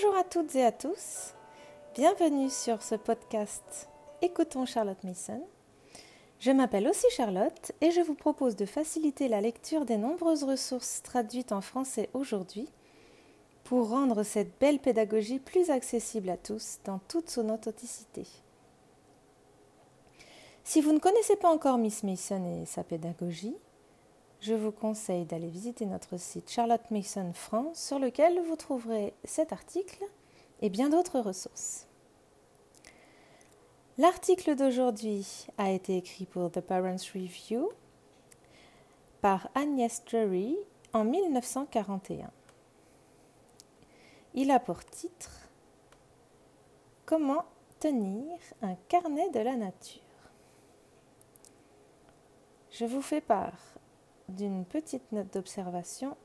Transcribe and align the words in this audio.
Bonjour 0.00 0.16
à 0.16 0.22
toutes 0.22 0.54
et 0.54 0.64
à 0.64 0.70
tous. 0.70 1.34
Bienvenue 1.96 2.50
sur 2.50 2.82
ce 2.84 2.94
podcast 2.94 3.88
Écoutons 4.22 4.64
Charlotte 4.64 5.02
Mason. 5.02 5.42
Je 6.38 6.52
m'appelle 6.52 6.86
aussi 6.86 7.06
Charlotte 7.10 7.72
et 7.80 7.90
je 7.90 8.02
vous 8.02 8.14
propose 8.14 8.54
de 8.54 8.64
faciliter 8.64 9.26
la 9.26 9.40
lecture 9.40 9.84
des 9.84 9.96
nombreuses 9.96 10.44
ressources 10.44 11.02
traduites 11.02 11.50
en 11.50 11.60
français 11.60 12.10
aujourd'hui 12.14 12.68
pour 13.64 13.88
rendre 13.88 14.22
cette 14.22 14.56
belle 14.60 14.78
pédagogie 14.78 15.40
plus 15.40 15.68
accessible 15.68 16.30
à 16.30 16.36
tous 16.36 16.78
dans 16.84 17.00
toute 17.08 17.28
son 17.28 17.48
authenticité. 17.48 18.22
Si 20.62 20.80
vous 20.80 20.92
ne 20.92 21.00
connaissez 21.00 21.34
pas 21.34 21.50
encore 21.50 21.78
Miss 21.78 22.04
Mason 22.04 22.62
et 22.62 22.66
sa 22.66 22.84
pédagogie, 22.84 23.56
je 24.40 24.54
vous 24.54 24.70
conseille 24.70 25.24
d'aller 25.24 25.48
visiter 25.48 25.84
notre 25.84 26.16
site 26.16 26.50
Charlotte 26.50 26.90
Mason 26.90 27.32
France 27.32 27.82
sur 27.82 27.98
lequel 27.98 28.40
vous 28.40 28.56
trouverez 28.56 29.14
cet 29.24 29.52
article 29.52 30.04
et 30.62 30.70
bien 30.70 30.88
d'autres 30.88 31.20
ressources. 31.20 31.86
L'article 33.96 34.54
d'aujourd'hui 34.54 35.46
a 35.58 35.70
été 35.70 35.96
écrit 35.96 36.24
pour 36.24 36.52
The 36.52 36.60
Parents 36.60 36.96
Review 37.14 37.68
par 39.20 39.48
Agnès 39.56 40.04
Drury 40.04 40.56
en 40.92 41.04
1941. 41.04 42.30
Il 44.34 44.52
a 44.52 44.60
pour 44.60 44.84
titre 44.84 45.48
Comment 47.06 47.44
tenir 47.80 48.38
un 48.62 48.76
carnet 48.88 49.30
de 49.30 49.40
la 49.40 49.56
nature. 49.56 50.02
Je 52.70 52.84
vous 52.84 53.02
fais 53.02 53.20
part 53.20 53.77
d'une 54.28 54.64
petite 54.64 55.12
note 55.12 55.32
d'observation 55.32 56.16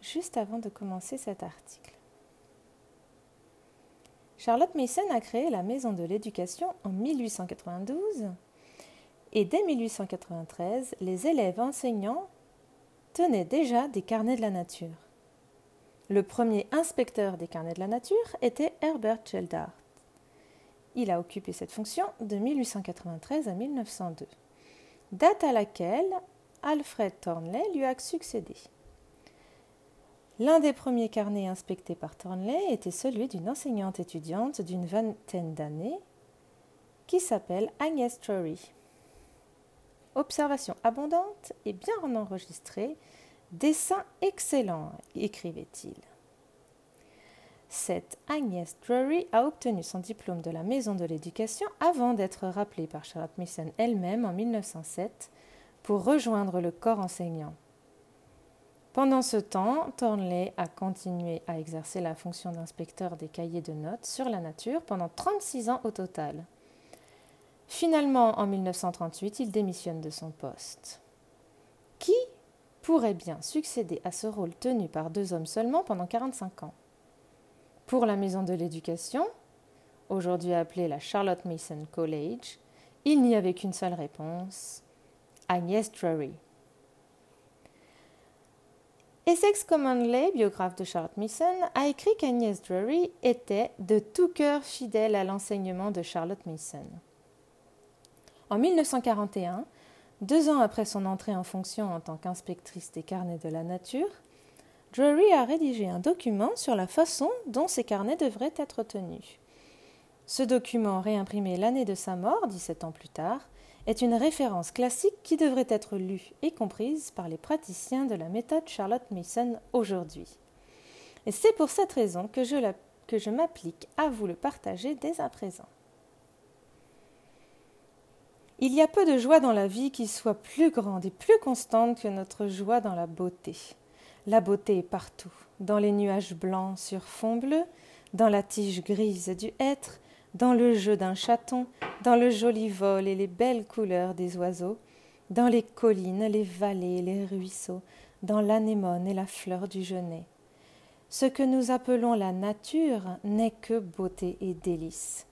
juste 0.00 0.36
avant 0.36 0.58
de 0.58 0.68
commencer 0.68 1.16
cet 1.16 1.42
article. 1.42 1.94
Charlotte 4.36 4.74
Mason 4.74 5.08
a 5.10 5.20
créé 5.20 5.50
la 5.50 5.62
Maison 5.62 5.92
de 5.92 6.02
l'éducation 6.02 6.74
en 6.84 6.90
1892 6.90 8.32
et 9.32 9.44
dès 9.44 9.62
1893, 9.62 10.96
les 11.00 11.26
élèves 11.26 11.60
enseignants 11.60 12.28
tenaient 13.14 13.44
déjà 13.44 13.88
des 13.88 14.02
carnets 14.02 14.36
de 14.36 14.40
la 14.40 14.50
nature. 14.50 14.88
Le 16.08 16.22
premier 16.22 16.66
inspecteur 16.72 17.38
des 17.38 17.48
carnets 17.48 17.74
de 17.74 17.80
la 17.80 17.86
nature 17.86 18.16
était 18.42 18.74
Herbert 18.82 19.20
Geldart. 19.24 19.72
Il 20.94 21.10
a 21.10 21.18
occupé 21.18 21.52
cette 21.52 21.72
fonction 21.72 22.04
de 22.20 22.36
1893 22.36 23.48
à 23.48 23.52
1902, 23.52 24.26
date 25.12 25.44
à 25.44 25.52
laquelle 25.52 26.12
Alfred 26.62 27.12
Thornley 27.20 27.62
lui 27.74 27.84
a 27.84 27.98
succédé. 27.98 28.54
L'un 30.38 30.60
des 30.60 30.72
premiers 30.72 31.08
carnets 31.08 31.46
inspectés 31.46 31.94
par 31.94 32.16
Thornley 32.16 32.72
était 32.72 32.90
celui 32.90 33.28
d'une 33.28 33.48
enseignante 33.48 34.00
étudiante 34.00 34.60
d'une 34.60 34.86
vingtaine 34.86 35.54
d'années 35.54 35.98
qui 37.06 37.20
s'appelle 37.20 37.70
Agnès 37.78 38.18
Trory. 38.20 38.72
Observation 40.14 40.74
abondante 40.82 41.52
et 41.64 41.72
bien 41.72 42.16
enregistrée, 42.16 42.96
dessin 43.50 44.04
excellent, 44.20 44.92
écrivait-il. 45.14 45.94
Cette 47.68 48.18
Agnès 48.28 48.76
Drury 48.86 49.26
a 49.32 49.46
obtenu 49.46 49.82
son 49.82 49.98
diplôme 49.98 50.42
de 50.42 50.50
la 50.50 50.62
Maison 50.62 50.94
de 50.94 51.06
l'Éducation 51.06 51.66
avant 51.80 52.12
d'être 52.12 52.46
rappelée 52.46 52.86
par 52.86 53.04
Charlotte 53.04 53.36
Mason 53.38 53.72
elle-même 53.78 54.26
en 54.26 54.34
1907 54.34 55.30
pour 55.82 56.04
rejoindre 56.04 56.60
le 56.60 56.70
corps 56.70 57.00
enseignant. 57.00 57.54
Pendant 58.92 59.22
ce 59.22 59.38
temps, 59.38 59.90
Thornley 59.96 60.52
a 60.58 60.68
continué 60.68 61.42
à 61.46 61.58
exercer 61.58 62.00
la 62.00 62.14
fonction 62.14 62.52
d'inspecteur 62.52 63.16
des 63.16 63.28
cahiers 63.28 63.62
de 63.62 63.72
notes 63.72 64.04
sur 64.04 64.28
la 64.28 64.38
nature 64.38 64.82
pendant 64.82 65.08
36 65.08 65.70
ans 65.70 65.80
au 65.84 65.90
total. 65.90 66.44
Finalement, 67.68 68.38
en 68.38 68.46
1938, 68.46 69.40
il 69.40 69.50
démissionne 69.50 70.02
de 70.02 70.10
son 70.10 70.30
poste. 70.30 71.00
Qui 71.98 72.14
pourrait 72.82 73.14
bien 73.14 73.40
succéder 73.40 74.02
à 74.04 74.12
ce 74.12 74.26
rôle 74.26 74.54
tenu 74.54 74.88
par 74.88 75.08
deux 75.08 75.32
hommes 75.32 75.46
seulement 75.46 75.82
pendant 75.82 76.06
45 76.06 76.64
ans? 76.64 76.74
Pour 77.86 78.04
la 78.04 78.16
maison 78.16 78.42
de 78.42 78.52
l'éducation, 78.52 79.26
aujourd'hui 80.10 80.52
appelée 80.52 80.86
la 80.86 80.98
Charlotte 80.98 81.46
Mason 81.46 81.86
College, 81.90 82.58
il 83.06 83.22
n'y 83.22 83.34
avait 83.34 83.54
qu'une 83.54 83.72
seule 83.72 83.94
réponse 83.94 84.82
Agnès 85.52 85.92
Drury. 85.92 86.32
Essex 89.26 89.64
Commonley, 89.64 90.32
biographe 90.32 90.76
de 90.76 90.84
Charlotte 90.84 91.14
Mason, 91.18 91.44
a 91.74 91.88
écrit 91.88 92.16
qu'Agnès 92.18 92.62
Drury 92.62 93.10
était 93.22 93.70
de 93.78 93.98
tout 93.98 94.28
cœur 94.28 94.62
fidèle 94.62 95.14
à 95.14 95.24
l'enseignement 95.24 95.90
de 95.90 96.00
Charlotte 96.00 96.44
Mason. 96.46 96.86
En 98.48 98.58
1941, 98.58 99.66
deux 100.22 100.48
ans 100.48 100.60
après 100.60 100.86
son 100.86 101.04
entrée 101.04 101.36
en 101.36 101.44
fonction 101.44 101.92
en 101.92 102.00
tant 102.00 102.16
qu'inspectrice 102.16 102.90
des 102.90 103.02
carnets 103.02 103.36
de 103.36 103.50
la 103.50 103.62
nature, 103.62 104.08
Drury 104.94 105.30
a 105.34 105.44
rédigé 105.44 105.86
un 105.86 105.98
document 105.98 106.52
sur 106.56 106.74
la 106.76 106.86
façon 106.86 107.28
dont 107.46 107.68
ces 107.68 107.84
carnets 107.84 108.16
devraient 108.16 108.54
être 108.56 108.84
tenus. 108.84 109.38
Ce 110.24 110.42
document, 110.42 111.02
réimprimé 111.02 111.58
l'année 111.58 111.84
de 111.84 111.94
sa 111.94 112.16
mort, 112.16 112.46
17 112.46 112.84
ans 112.84 112.92
plus 112.92 113.10
tard, 113.10 113.40
est 113.86 114.02
une 114.02 114.14
référence 114.14 114.70
classique 114.70 115.22
qui 115.22 115.36
devrait 115.36 115.66
être 115.68 115.96
lue 115.96 116.32
et 116.42 116.52
comprise 116.52 117.10
par 117.10 117.28
les 117.28 117.38
praticiens 117.38 118.04
de 118.04 118.14
la 118.14 118.28
méthode 118.28 118.68
Charlotte 118.68 119.10
Mason 119.10 119.58
aujourd'hui. 119.72 120.28
Et 121.26 121.32
c'est 121.32 121.54
pour 121.56 121.70
cette 121.70 121.92
raison 121.92 122.28
que 122.28 122.44
je, 122.44 122.56
que 123.06 123.18
je 123.18 123.30
m'applique 123.30 123.88
à 123.96 124.08
vous 124.08 124.26
le 124.26 124.34
partager 124.34 124.94
dès 124.94 125.20
à 125.20 125.28
présent. 125.28 125.68
Il 128.60 128.72
y 128.72 128.80
a 128.80 128.86
peu 128.86 129.04
de 129.04 129.18
joie 129.18 129.40
dans 129.40 129.52
la 129.52 129.66
vie 129.66 129.90
qui 129.90 130.06
soit 130.06 130.40
plus 130.40 130.70
grande 130.70 131.04
et 131.04 131.10
plus 131.10 131.38
constante 131.42 132.00
que 132.00 132.08
notre 132.08 132.46
joie 132.46 132.80
dans 132.80 132.94
la 132.94 133.08
beauté. 133.08 133.56
La 134.28 134.40
beauté 134.40 134.78
est 134.78 134.82
partout, 134.84 135.32
dans 135.58 135.78
les 135.78 135.90
nuages 135.90 136.34
blancs 136.34 136.78
sur 136.78 137.02
fond 137.02 137.36
bleu, 137.36 137.64
dans 138.14 138.28
la 138.28 138.44
tige 138.44 138.84
grise 138.84 139.28
du 139.30 139.50
hêtre, 139.58 139.98
dans 140.34 140.54
le 140.54 140.74
jeu 140.74 140.96
d'un 140.96 141.14
chaton, 141.14 141.66
dans 142.02 142.16
le 142.16 142.30
joli 142.30 142.68
vol 142.68 143.06
et 143.06 143.14
les 143.14 143.26
belles 143.26 143.66
couleurs 143.66 144.14
des 144.14 144.36
oiseaux, 144.36 144.78
dans 145.30 145.48
les 145.48 145.62
collines, 145.62 146.26
les 146.26 146.42
vallées 146.42 147.02
les 147.02 147.24
ruisseaux, 147.24 147.82
dans 148.22 148.40
l'anémone 148.40 149.06
et 149.06 149.14
la 149.14 149.26
fleur 149.26 149.68
du 149.68 149.82
genêt. 149.82 150.26
Ce 151.08 151.26
que 151.26 151.42
nous 151.42 151.70
appelons 151.70 152.14
la 152.14 152.32
nature 152.32 153.02
n'est 153.24 153.50
que 153.50 153.78
beauté 153.78 154.38
et 154.40 154.54
délice. 154.54 155.26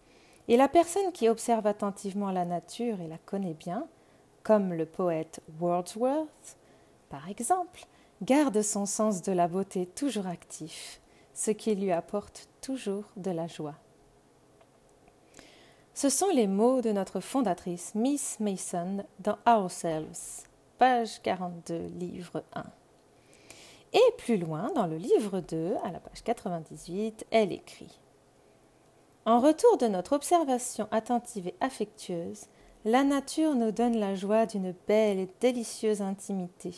Et 0.48 0.56
la 0.56 0.68
personne 0.68 1.12
qui 1.12 1.28
observe 1.28 1.66
attentivement 1.66 2.30
la 2.30 2.44
nature 2.44 3.00
et 3.00 3.08
la 3.08 3.18
connaît 3.18 3.54
bien, 3.54 3.86
comme 4.42 4.74
le 4.74 4.84
poète 4.84 5.40
Wordsworth, 5.60 6.56
par 7.08 7.28
exemple, 7.28 7.86
garde 8.22 8.60
son 8.62 8.84
sens 8.84 9.22
de 9.22 9.32
la 9.32 9.48
beauté 9.48 9.86
toujours 9.86 10.26
actif, 10.26 11.00
ce 11.34 11.50
qui 11.50 11.74
lui 11.74 11.92
apporte 11.92 12.48
toujours 12.60 13.04
de 13.16 13.30
la 13.30 13.46
joie. 13.46 13.76
Ce 16.00 16.08
sont 16.08 16.30
les 16.30 16.46
mots 16.46 16.80
de 16.80 16.92
notre 16.92 17.20
fondatrice 17.20 17.94
Miss 17.94 18.40
Mason 18.40 19.04
dans 19.18 19.36
Ourselves, 19.46 20.46
page 20.78 21.20
42, 21.20 21.76
livre 21.98 22.42
1. 22.54 22.64
Et 23.92 24.12
plus 24.16 24.38
loin, 24.38 24.72
dans 24.74 24.86
le 24.86 24.96
livre 24.96 25.40
2, 25.40 25.74
à 25.84 25.92
la 25.92 26.00
page 26.00 26.22
98, 26.24 27.26
elle 27.30 27.52
écrit. 27.52 28.00
En 29.26 29.40
retour 29.40 29.76
de 29.76 29.88
notre 29.88 30.14
observation 30.14 30.88
attentive 30.90 31.48
et 31.48 31.56
affectueuse, 31.60 32.46
la 32.86 33.04
nature 33.04 33.54
nous 33.54 33.70
donne 33.70 33.98
la 33.98 34.14
joie 34.14 34.46
d'une 34.46 34.74
belle 34.88 35.18
et 35.18 35.28
délicieuse 35.42 36.00
intimité, 36.00 36.72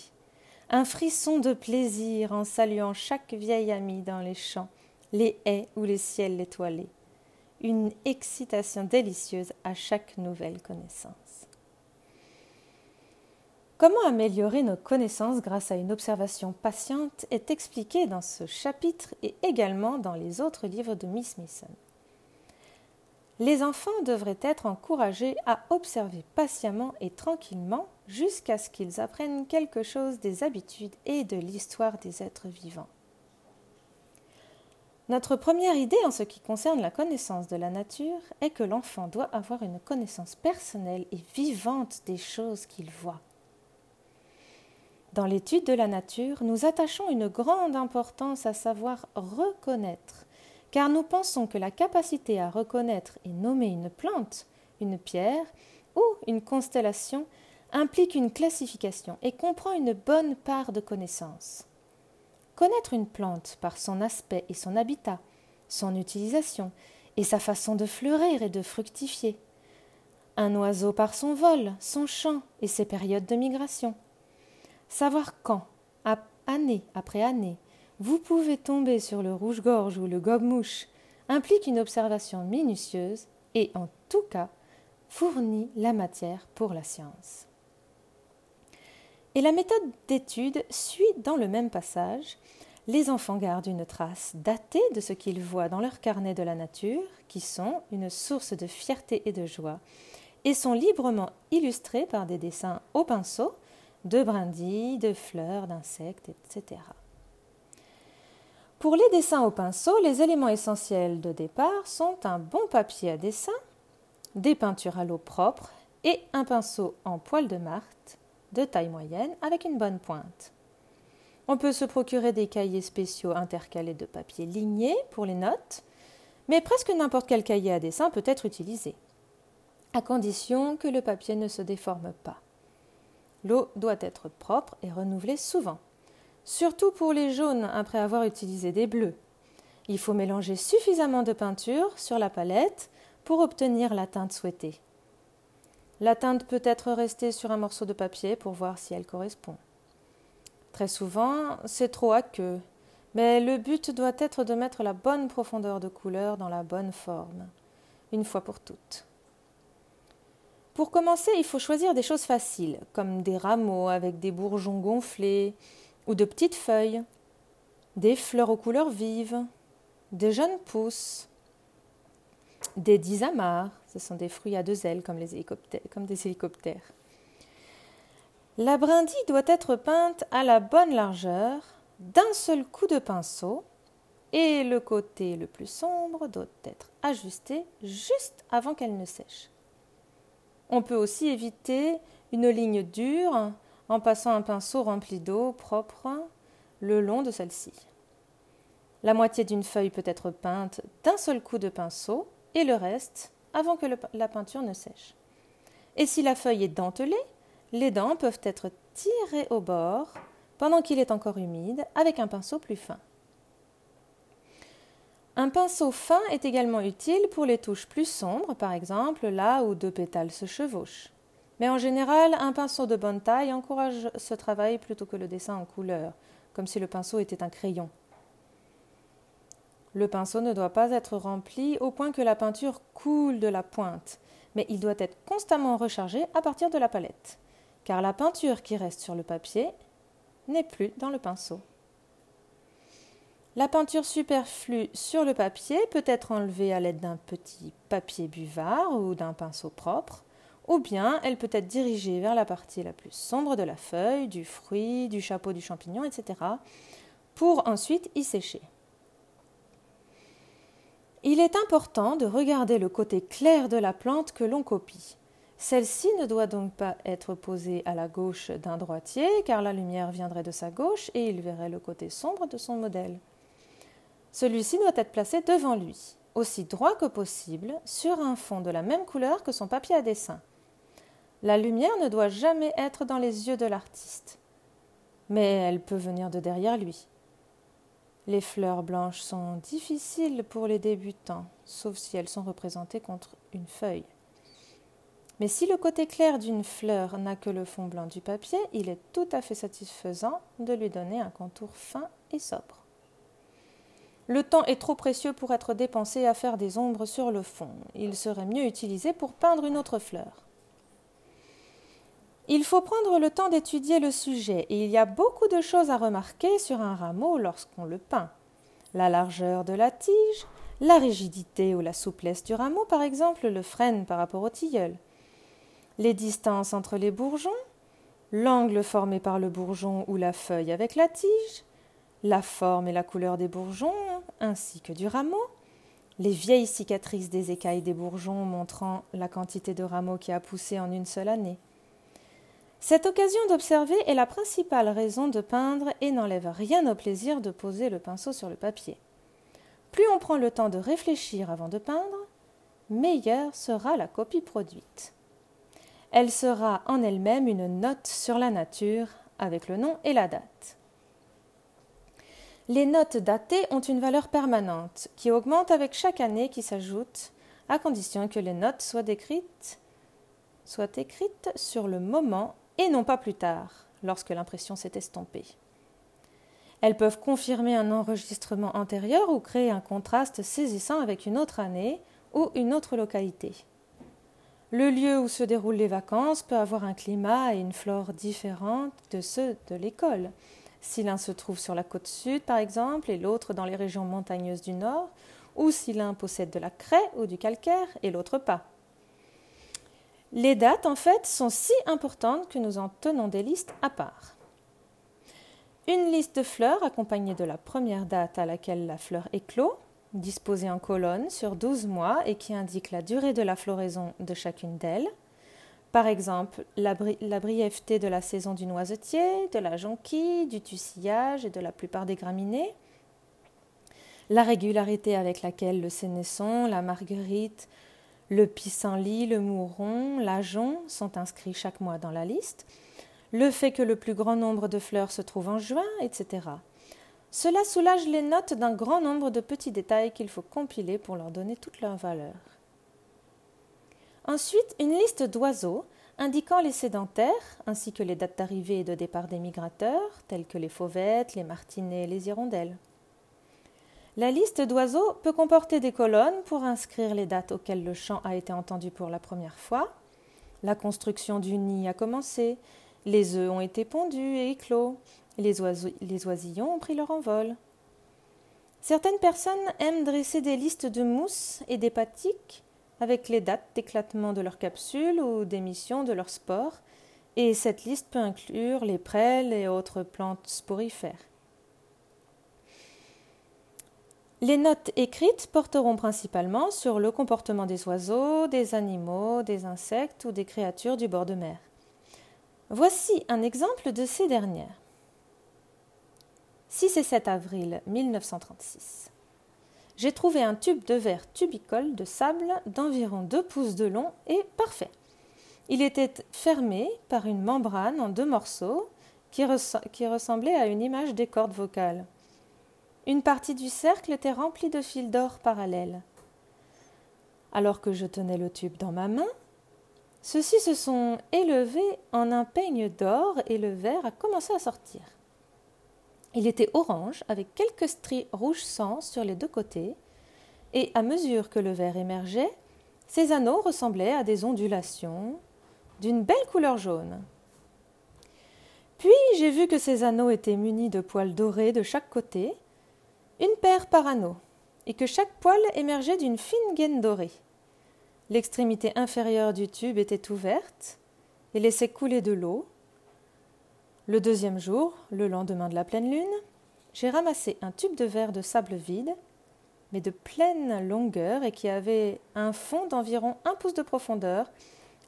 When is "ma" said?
518.92-519.09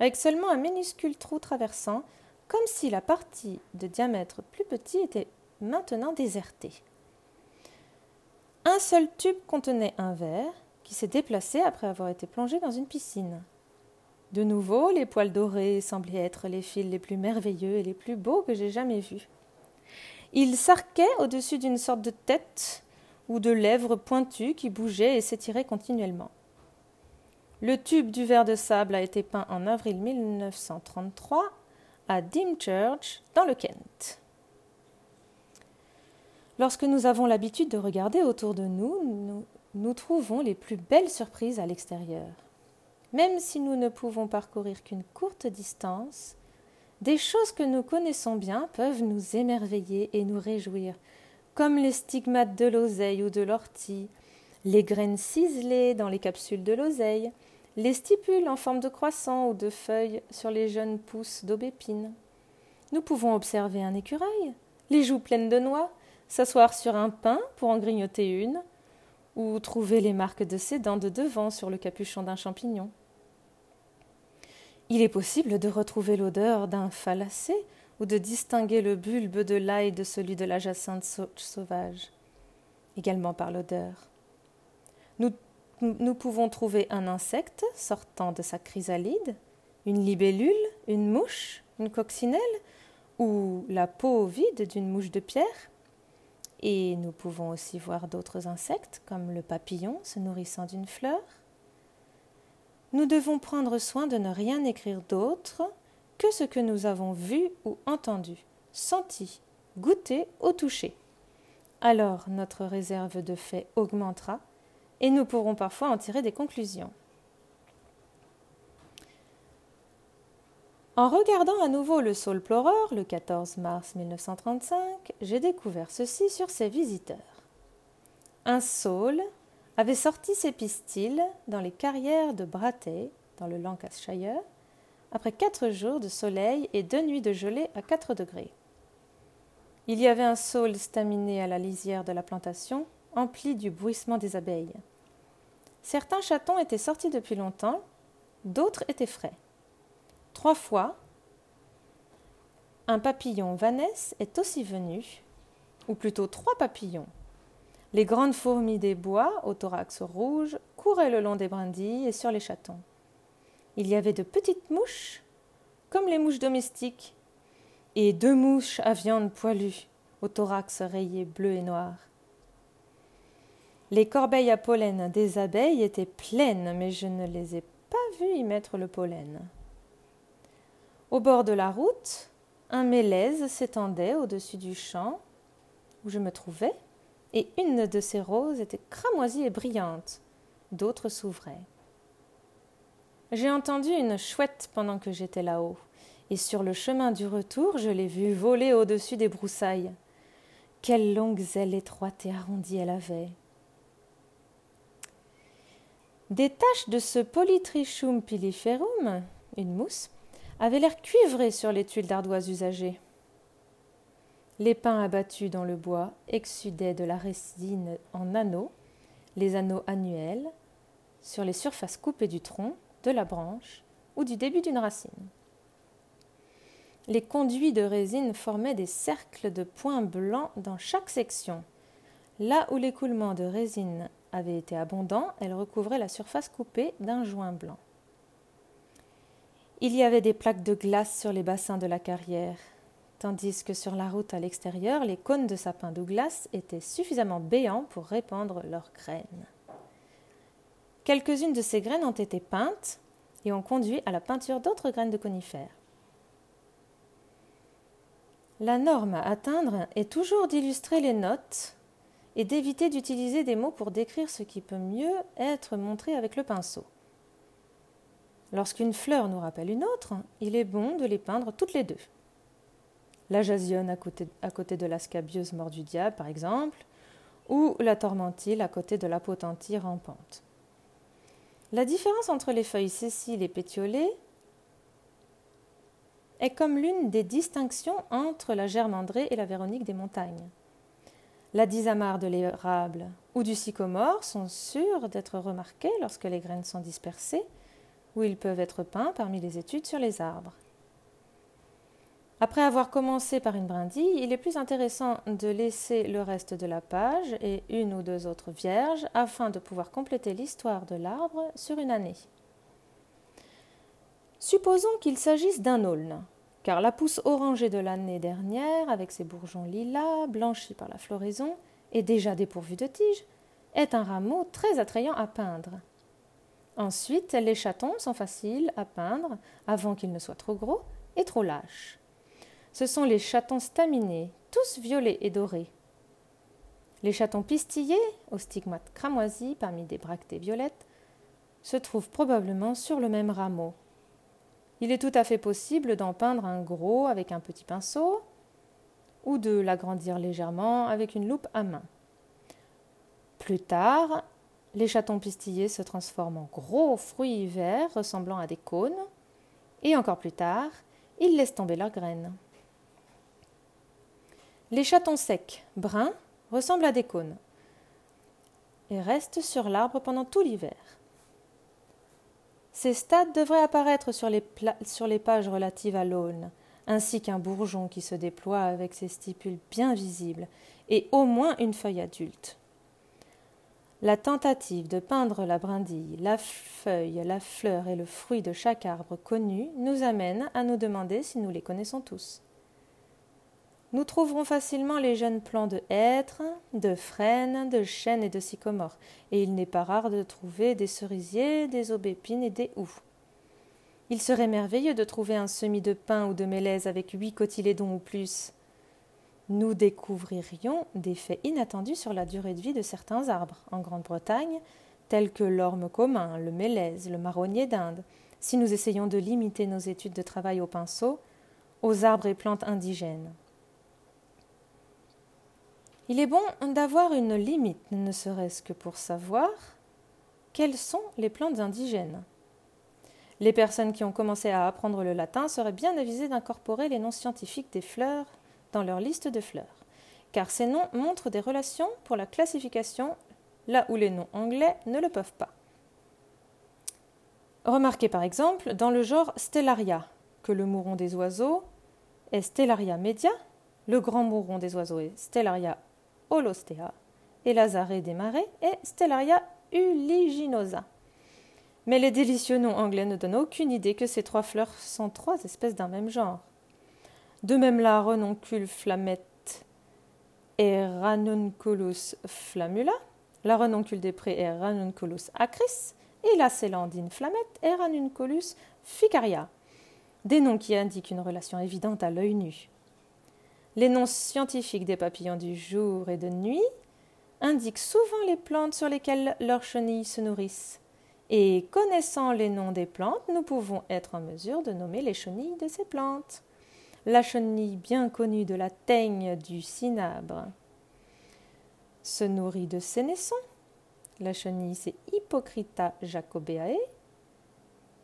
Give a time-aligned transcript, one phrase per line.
[0.00, 2.02] avec seulement un minuscule trou traversant,
[2.48, 5.28] comme si la partie de diamètre plus petit était
[5.60, 6.82] maintenant désertée.
[8.66, 10.52] Un seul tube contenait un verre
[10.84, 13.42] qui s'est déplacé après avoir été plongé dans une piscine.
[14.32, 18.16] De nouveau, les poils dorés semblaient être les fils les plus merveilleux et les plus
[18.16, 19.28] beaux que j'ai jamais vus.
[20.32, 22.82] Ils s'arquaient au-dessus d'une sorte de tête
[23.28, 26.30] ou de lèvres pointues qui bougeaient et s'étiraient continuellement.
[27.60, 31.44] Le tube du verre de sable a été peint en avril 1933
[32.08, 34.20] à Dymchurch, dans le Kent.
[36.58, 39.44] Lorsque nous avons l'habitude de regarder autour de nous,
[39.74, 42.28] nous, trouvons les plus belles surprises à l'extérieur.
[43.12, 46.36] Même si nous ne pouvons parcourir qu'une courte distance,
[47.00, 50.94] des choses que nous connaissons bien peuvent nous émerveiller et nous réjouir,
[51.54, 54.08] comme les stigmates de l'oseille ou de l'ortie,
[54.64, 57.32] les graines ciselées dans les capsules de l'oseille,
[57.76, 62.12] les stipules en forme de croissant ou de feuilles sur les jeunes pousses d'aubépine.
[62.92, 64.54] Nous pouvons observer un écureuil,
[64.90, 65.90] les joues pleines de noix,
[66.34, 68.60] s'asseoir sur un pain pour en grignoter une,
[69.36, 72.90] ou trouver les marques de ses dents de devant sur le capuchon d'un champignon.
[74.88, 77.54] Il est possible de retrouver l'odeur d'un falacé
[78.00, 81.04] ou de distinguer le bulbe de l'ail de celui de la jacinthe
[81.36, 82.10] sauvage,
[82.96, 84.08] également par l'odeur.
[85.20, 85.30] Nous,
[85.82, 89.36] nous pouvons trouver un insecte sortant de sa chrysalide,
[89.86, 90.52] une libellule,
[90.88, 92.40] une mouche, une coccinelle,
[93.20, 95.70] ou la peau vide d'une mouche de pierre.
[96.64, 101.20] Et nous pouvons aussi voir d'autres insectes, comme le papillon se nourrissant d'une fleur.
[102.92, 105.70] Nous devons prendre soin de ne rien écrire d'autre
[106.16, 109.42] que ce que nous avons vu ou entendu, senti,
[109.76, 110.96] goûté ou touché.
[111.82, 114.40] Alors notre réserve de faits augmentera
[115.00, 116.92] et nous pourrons parfois en tirer des conclusions.
[120.96, 124.78] En regardant à nouveau le Saul Plorer le 14 mars 1935,
[125.20, 127.18] j'ai découvert ceci sur ses visiteurs.
[128.44, 129.20] Un saule
[129.76, 134.38] avait sorti ses pistils dans les carrières de Bratay, dans le Lancashire,
[135.10, 138.52] après quatre jours de soleil et deux nuits de gelée à quatre degrés.
[139.88, 142.86] Il y avait un saule staminé à la lisière de la plantation,
[143.16, 144.74] empli du bruissement des abeilles.
[145.82, 147.80] Certains chatons étaient sortis depuis longtemps,
[148.44, 149.34] d'autres étaient frais.
[150.34, 150.96] Trois fois,
[152.86, 155.22] un papillon Vanesse est aussi venu,
[155.88, 157.06] ou plutôt trois papillons.
[157.94, 162.30] Les grandes fourmis des bois, au thorax rouge, couraient le long des brindilles et sur
[162.30, 162.80] les chatons.
[163.76, 165.22] Il y avait de petites mouches,
[165.88, 167.14] comme les mouches domestiques,
[167.94, 169.86] et deux mouches à viande poilue,
[170.20, 171.94] au thorax rayé bleu et noir.
[173.90, 178.34] Les corbeilles à pollen des abeilles étaient pleines, mais je ne les ai pas vues
[178.34, 179.40] y mettre le pollen.
[181.14, 182.28] Au bord de la route,
[182.70, 185.20] un mélèze s'étendait au-dessus du champ
[186.04, 186.72] où je me trouvais,
[187.32, 190.20] et une de ces roses était cramoisie et brillante,
[190.72, 191.62] d'autres s'ouvraient.
[193.30, 195.76] J'ai entendu une chouette pendant que j'étais là-haut,
[196.30, 199.92] et sur le chemin du retour, je l'ai vue voler au-dessus des broussailles.
[200.82, 203.30] Quelles longues ailes étroites et arrondies elle avait.
[206.30, 209.22] Des taches de ce Polytrichum piliferum,
[209.56, 210.10] une mousse,
[210.60, 213.00] avait l'air cuivré sur les tuiles d'ardoise usagées.
[214.58, 218.70] Les pins abattus dans le bois exsudaient de la résine en anneaux,
[219.36, 220.46] les anneaux annuels,
[221.22, 223.82] sur les surfaces coupées du tronc, de la branche
[224.14, 225.28] ou du début d'une racine.
[227.06, 231.64] Les conduits de résine formaient des cercles de points blancs dans chaque section.
[232.38, 237.52] Là où l'écoulement de résine avait été abondant, elle recouvrait la surface coupée d'un joint
[237.52, 237.78] blanc.
[239.86, 242.56] Il y avait des plaques de glace sur les bassins de la carrière,
[243.18, 247.84] tandis que sur la route à l'extérieur, les cônes de sapin Douglas étaient suffisamment béants
[247.90, 249.44] pour répandre leurs graines.
[251.04, 252.98] Quelques-unes de ces graines ont été peintes
[253.44, 255.76] et ont conduit à la peinture d'autres graines de conifères.
[258.60, 261.76] La norme à atteindre est toujours d'illustrer les notes
[262.36, 266.42] et d'éviter d'utiliser des mots pour décrire ce qui peut mieux être montré avec le
[266.42, 266.86] pinceau.
[268.54, 271.98] Lorsqu'une fleur nous rappelle une autre, il est bon de les peindre toutes les deux.
[273.28, 273.42] La
[273.96, 276.78] côté, à côté de la scabieuse mort du diable, par exemple,
[277.48, 280.44] ou la tormentile à côté de la potentie rampante.
[281.72, 284.10] La différence entre les feuilles sessiles et pétiolées
[286.38, 290.48] est comme l'une des distinctions entre la germandrée et la véronique des montagnes.
[291.54, 296.80] La disamare de l'érable ou du sycomore sont sûres d'être remarquées lorsque les graines sont
[296.80, 297.42] dispersées
[298.16, 300.52] où ils peuvent être peints parmi les études sur les arbres.
[302.40, 306.66] Après avoir commencé par une brindille, il est plus intéressant de laisser le reste de
[306.66, 311.50] la page et une ou deux autres vierges afin de pouvoir compléter l'histoire de l'arbre
[311.54, 312.16] sur une année.
[314.40, 316.22] Supposons qu'il s'agisse d'un aulne,
[316.64, 321.54] car la pousse orangée de l'année dernière, avec ses bourgeons lilas, blanchis par la floraison
[321.92, 323.24] et déjà dépourvus de tiges,
[323.74, 325.80] est un rameau très attrayant à peindre.
[326.76, 330.82] Ensuite, les chatons sont faciles à peindre avant qu'ils ne soient trop gros
[331.16, 331.98] et trop lâches.
[332.72, 335.70] Ce sont les chatons staminés, tous violets et dorés.
[337.04, 337.96] Les chatons pistillés,
[338.30, 340.86] aux stigmates cramoisis parmi des bractées violettes,
[341.62, 343.74] se trouvent probablement sur le même rameau.
[344.80, 348.22] Il est tout à fait possible d'en peindre un gros avec un petit pinceau
[349.24, 351.82] ou de l'agrandir légèrement avec une loupe à main.
[353.38, 354.24] Plus tard,
[354.74, 358.92] les chatons pistillés se transforment en gros fruits verts ressemblant à des cônes,
[359.82, 360.70] et encore plus tard,
[361.20, 362.32] ils laissent tomber leurs graines.
[364.70, 366.12] Les chatons secs, bruns,
[366.50, 367.36] ressemblent à des cônes
[368.90, 370.76] et restent sur l'arbre pendant tout l'hiver.
[372.72, 374.40] Ces stades devraient apparaître sur les,
[375.20, 376.50] pages relatives à l'aulne,
[376.86, 380.48] ainsi qu'un bourgeon qui se déploie avec ses stipules bien visibles,
[380.88, 382.58] et au moins une feuille adulte.
[384.02, 388.84] La tentative de peindre la brindille, la feuille, la fleur et le fruit de chaque
[388.84, 392.42] arbre connu nous amène à nous demander si nous les connaissons tous.
[393.94, 398.98] Nous trouverons facilement les jeunes plants de hêtre, de frêne, de chêne et de sycomore,
[399.30, 402.90] et il n'est pas rare de trouver des cerisiers, des aubépines et des houx.
[404.10, 407.94] Il serait merveilleux de trouver un semis de pin ou de mélèze avec huit cotylédons
[407.94, 408.52] ou plus.
[409.48, 414.60] Nous découvririons des faits inattendus sur la durée de vie de certains arbres en Grande-Bretagne,
[415.08, 418.02] tels que l'orme commun, le mélèze, le marronnier d'Inde,
[418.40, 421.18] si nous essayons de limiter nos études de travail au pinceau
[421.82, 423.32] aux arbres et plantes indigènes.
[426.08, 426.42] Il est bon
[426.74, 429.50] d'avoir une limite, ne serait-ce que pour savoir
[430.52, 432.22] quelles sont les plantes indigènes.
[433.40, 437.10] Les personnes qui ont commencé à apprendre le latin seraient bien avisées d'incorporer les noms
[437.10, 438.26] scientifiques des fleurs
[438.74, 439.76] dans leur liste de fleurs,
[440.32, 443.16] car ces noms montrent des relations pour la classification
[443.68, 445.50] là où les noms anglais ne le peuvent pas.
[447.64, 450.06] Remarquez par exemple dans le genre Stellaria
[450.42, 451.62] que le mouron des oiseaux
[452.32, 453.30] est Stellaria media,
[453.86, 455.78] le grand mouron des oiseaux est Stellaria
[456.30, 456.92] Holostea,
[457.44, 460.84] et Lazare des marais et Stellaria uliginosa.
[461.86, 465.42] Mais les délicieux noms anglais ne donnent aucune idée que ces trois fleurs sont trois
[465.44, 466.40] espèces d'un même genre.
[467.44, 469.66] De même la renoncule flamette
[470.56, 472.94] est Ranunculus flammula,
[473.44, 479.50] la renoncule des prés est Ranunculus acris, et la célandine flamette est Ranunculus ficaria.
[480.24, 482.70] Des noms qui indiquent une relation évidente à l'œil nu.
[483.76, 486.64] Les noms scientifiques des papillons du jour et de nuit
[487.42, 490.80] indiquent souvent les plantes sur lesquelles leurs chenilles se nourrissent.
[491.28, 495.58] Et connaissant les noms des plantes, nous pouvons être en mesure de nommer les chenilles
[495.60, 496.42] de ces plantes.
[497.06, 500.46] La chenille bien connue de la teigne du cinabre
[502.02, 503.34] se nourrit de sénescents.
[504.20, 506.78] La chenille, c'est Hypocrita jacobeae.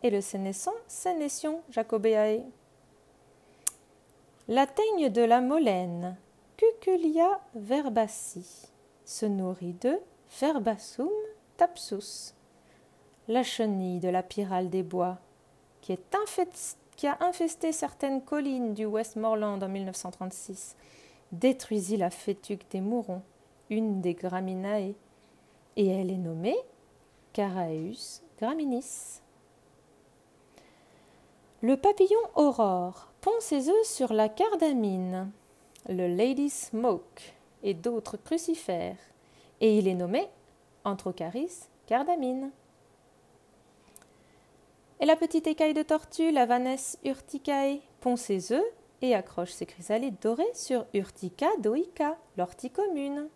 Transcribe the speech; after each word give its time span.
Et 0.03 0.11
le 0.11 0.21
sénescent, 0.21 0.75
Sénession 0.87 1.63
jacobeae. 1.71 2.43
La 4.49 4.67
teigne 4.67 5.11
de 5.11 5.23
la 5.23 5.41
molène, 5.41 6.17
Cuculia 6.57 7.41
verbaci, 7.55 8.69
se 9.05 9.25
nourrit 9.25 9.75
de 9.81 9.99
Verbassum 10.41 11.09
tapsus. 11.57 12.35
La 13.29 13.43
chenille 13.43 14.01
de 14.01 14.09
la 14.09 14.23
pyrale 14.23 14.69
des 14.69 14.83
bois, 14.83 15.19
qui, 15.81 15.97
qui 17.01 17.07
a 17.07 17.17
infesté 17.21 17.73
certaines 17.73 18.23
collines 18.23 18.75
du 18.75 18.85
Westmoreland 18.85 19.63
en 19.63 19.69
1936, 19.71 20.77
détruisit 21.33 21.97
la 21.97 22.11
fétuque 22.11 22.71
des 22.71 22.83
mourons, 22.83 23.23
une 23.71 24.03
des 24.03 24.13
graminae, 24.13 24.93
et 25.77 25.87
elle 25.87 26.11
est 26.11 26.19
nommée 26.19 26.59
Caraeus 27.33 28.21
graminis. 28.39 29.23
Le 31.63 31.79
papillon 31.79 32.21
aurore 32.35 33.09
pond 33.23 33.41
ses 33.41 33.71
œufs 33.71 33.87
sur 33.87 34.13
la 34.13 34.29
cardamine, 34.29 35.31
le 35.89 36.07
Lady 36.07 36.51
Smoke 36.51 37.33
et 37.63 37.73
d'autres 37.73 38.19
crucifères, 38.19 38.99
et 39.63 39.79
il 39.79 39.89
est 39.89 39.95
nommé 39.95 40.29
Anthrocaris 40.85 41.71
cardamine. 41.87 42.51
Et 45.01 45.07
la 45.07 45.17
petite 45.17 45.47
écaille 45.47 45.73
de 45.73 45.83
tortue, 45.83 46.31
la 46.31 46.45
Vanesse 46.45 46.99
urticae, 47.05 47.81
pond 48.01 48.17
ses 48.17 48.53
œufs 48.53 48.65
et 49.01 49.15
accroche 49.15 49.51
ses 49.51 49.65
chrysalides 49.65 50.21
dorées 50.21 50.45
sur 50.53 50.85
Urtica 50.93 51.49
doica, 51.59 52.19
l'ortie 52.37 52.71
commune. 52.71 53.29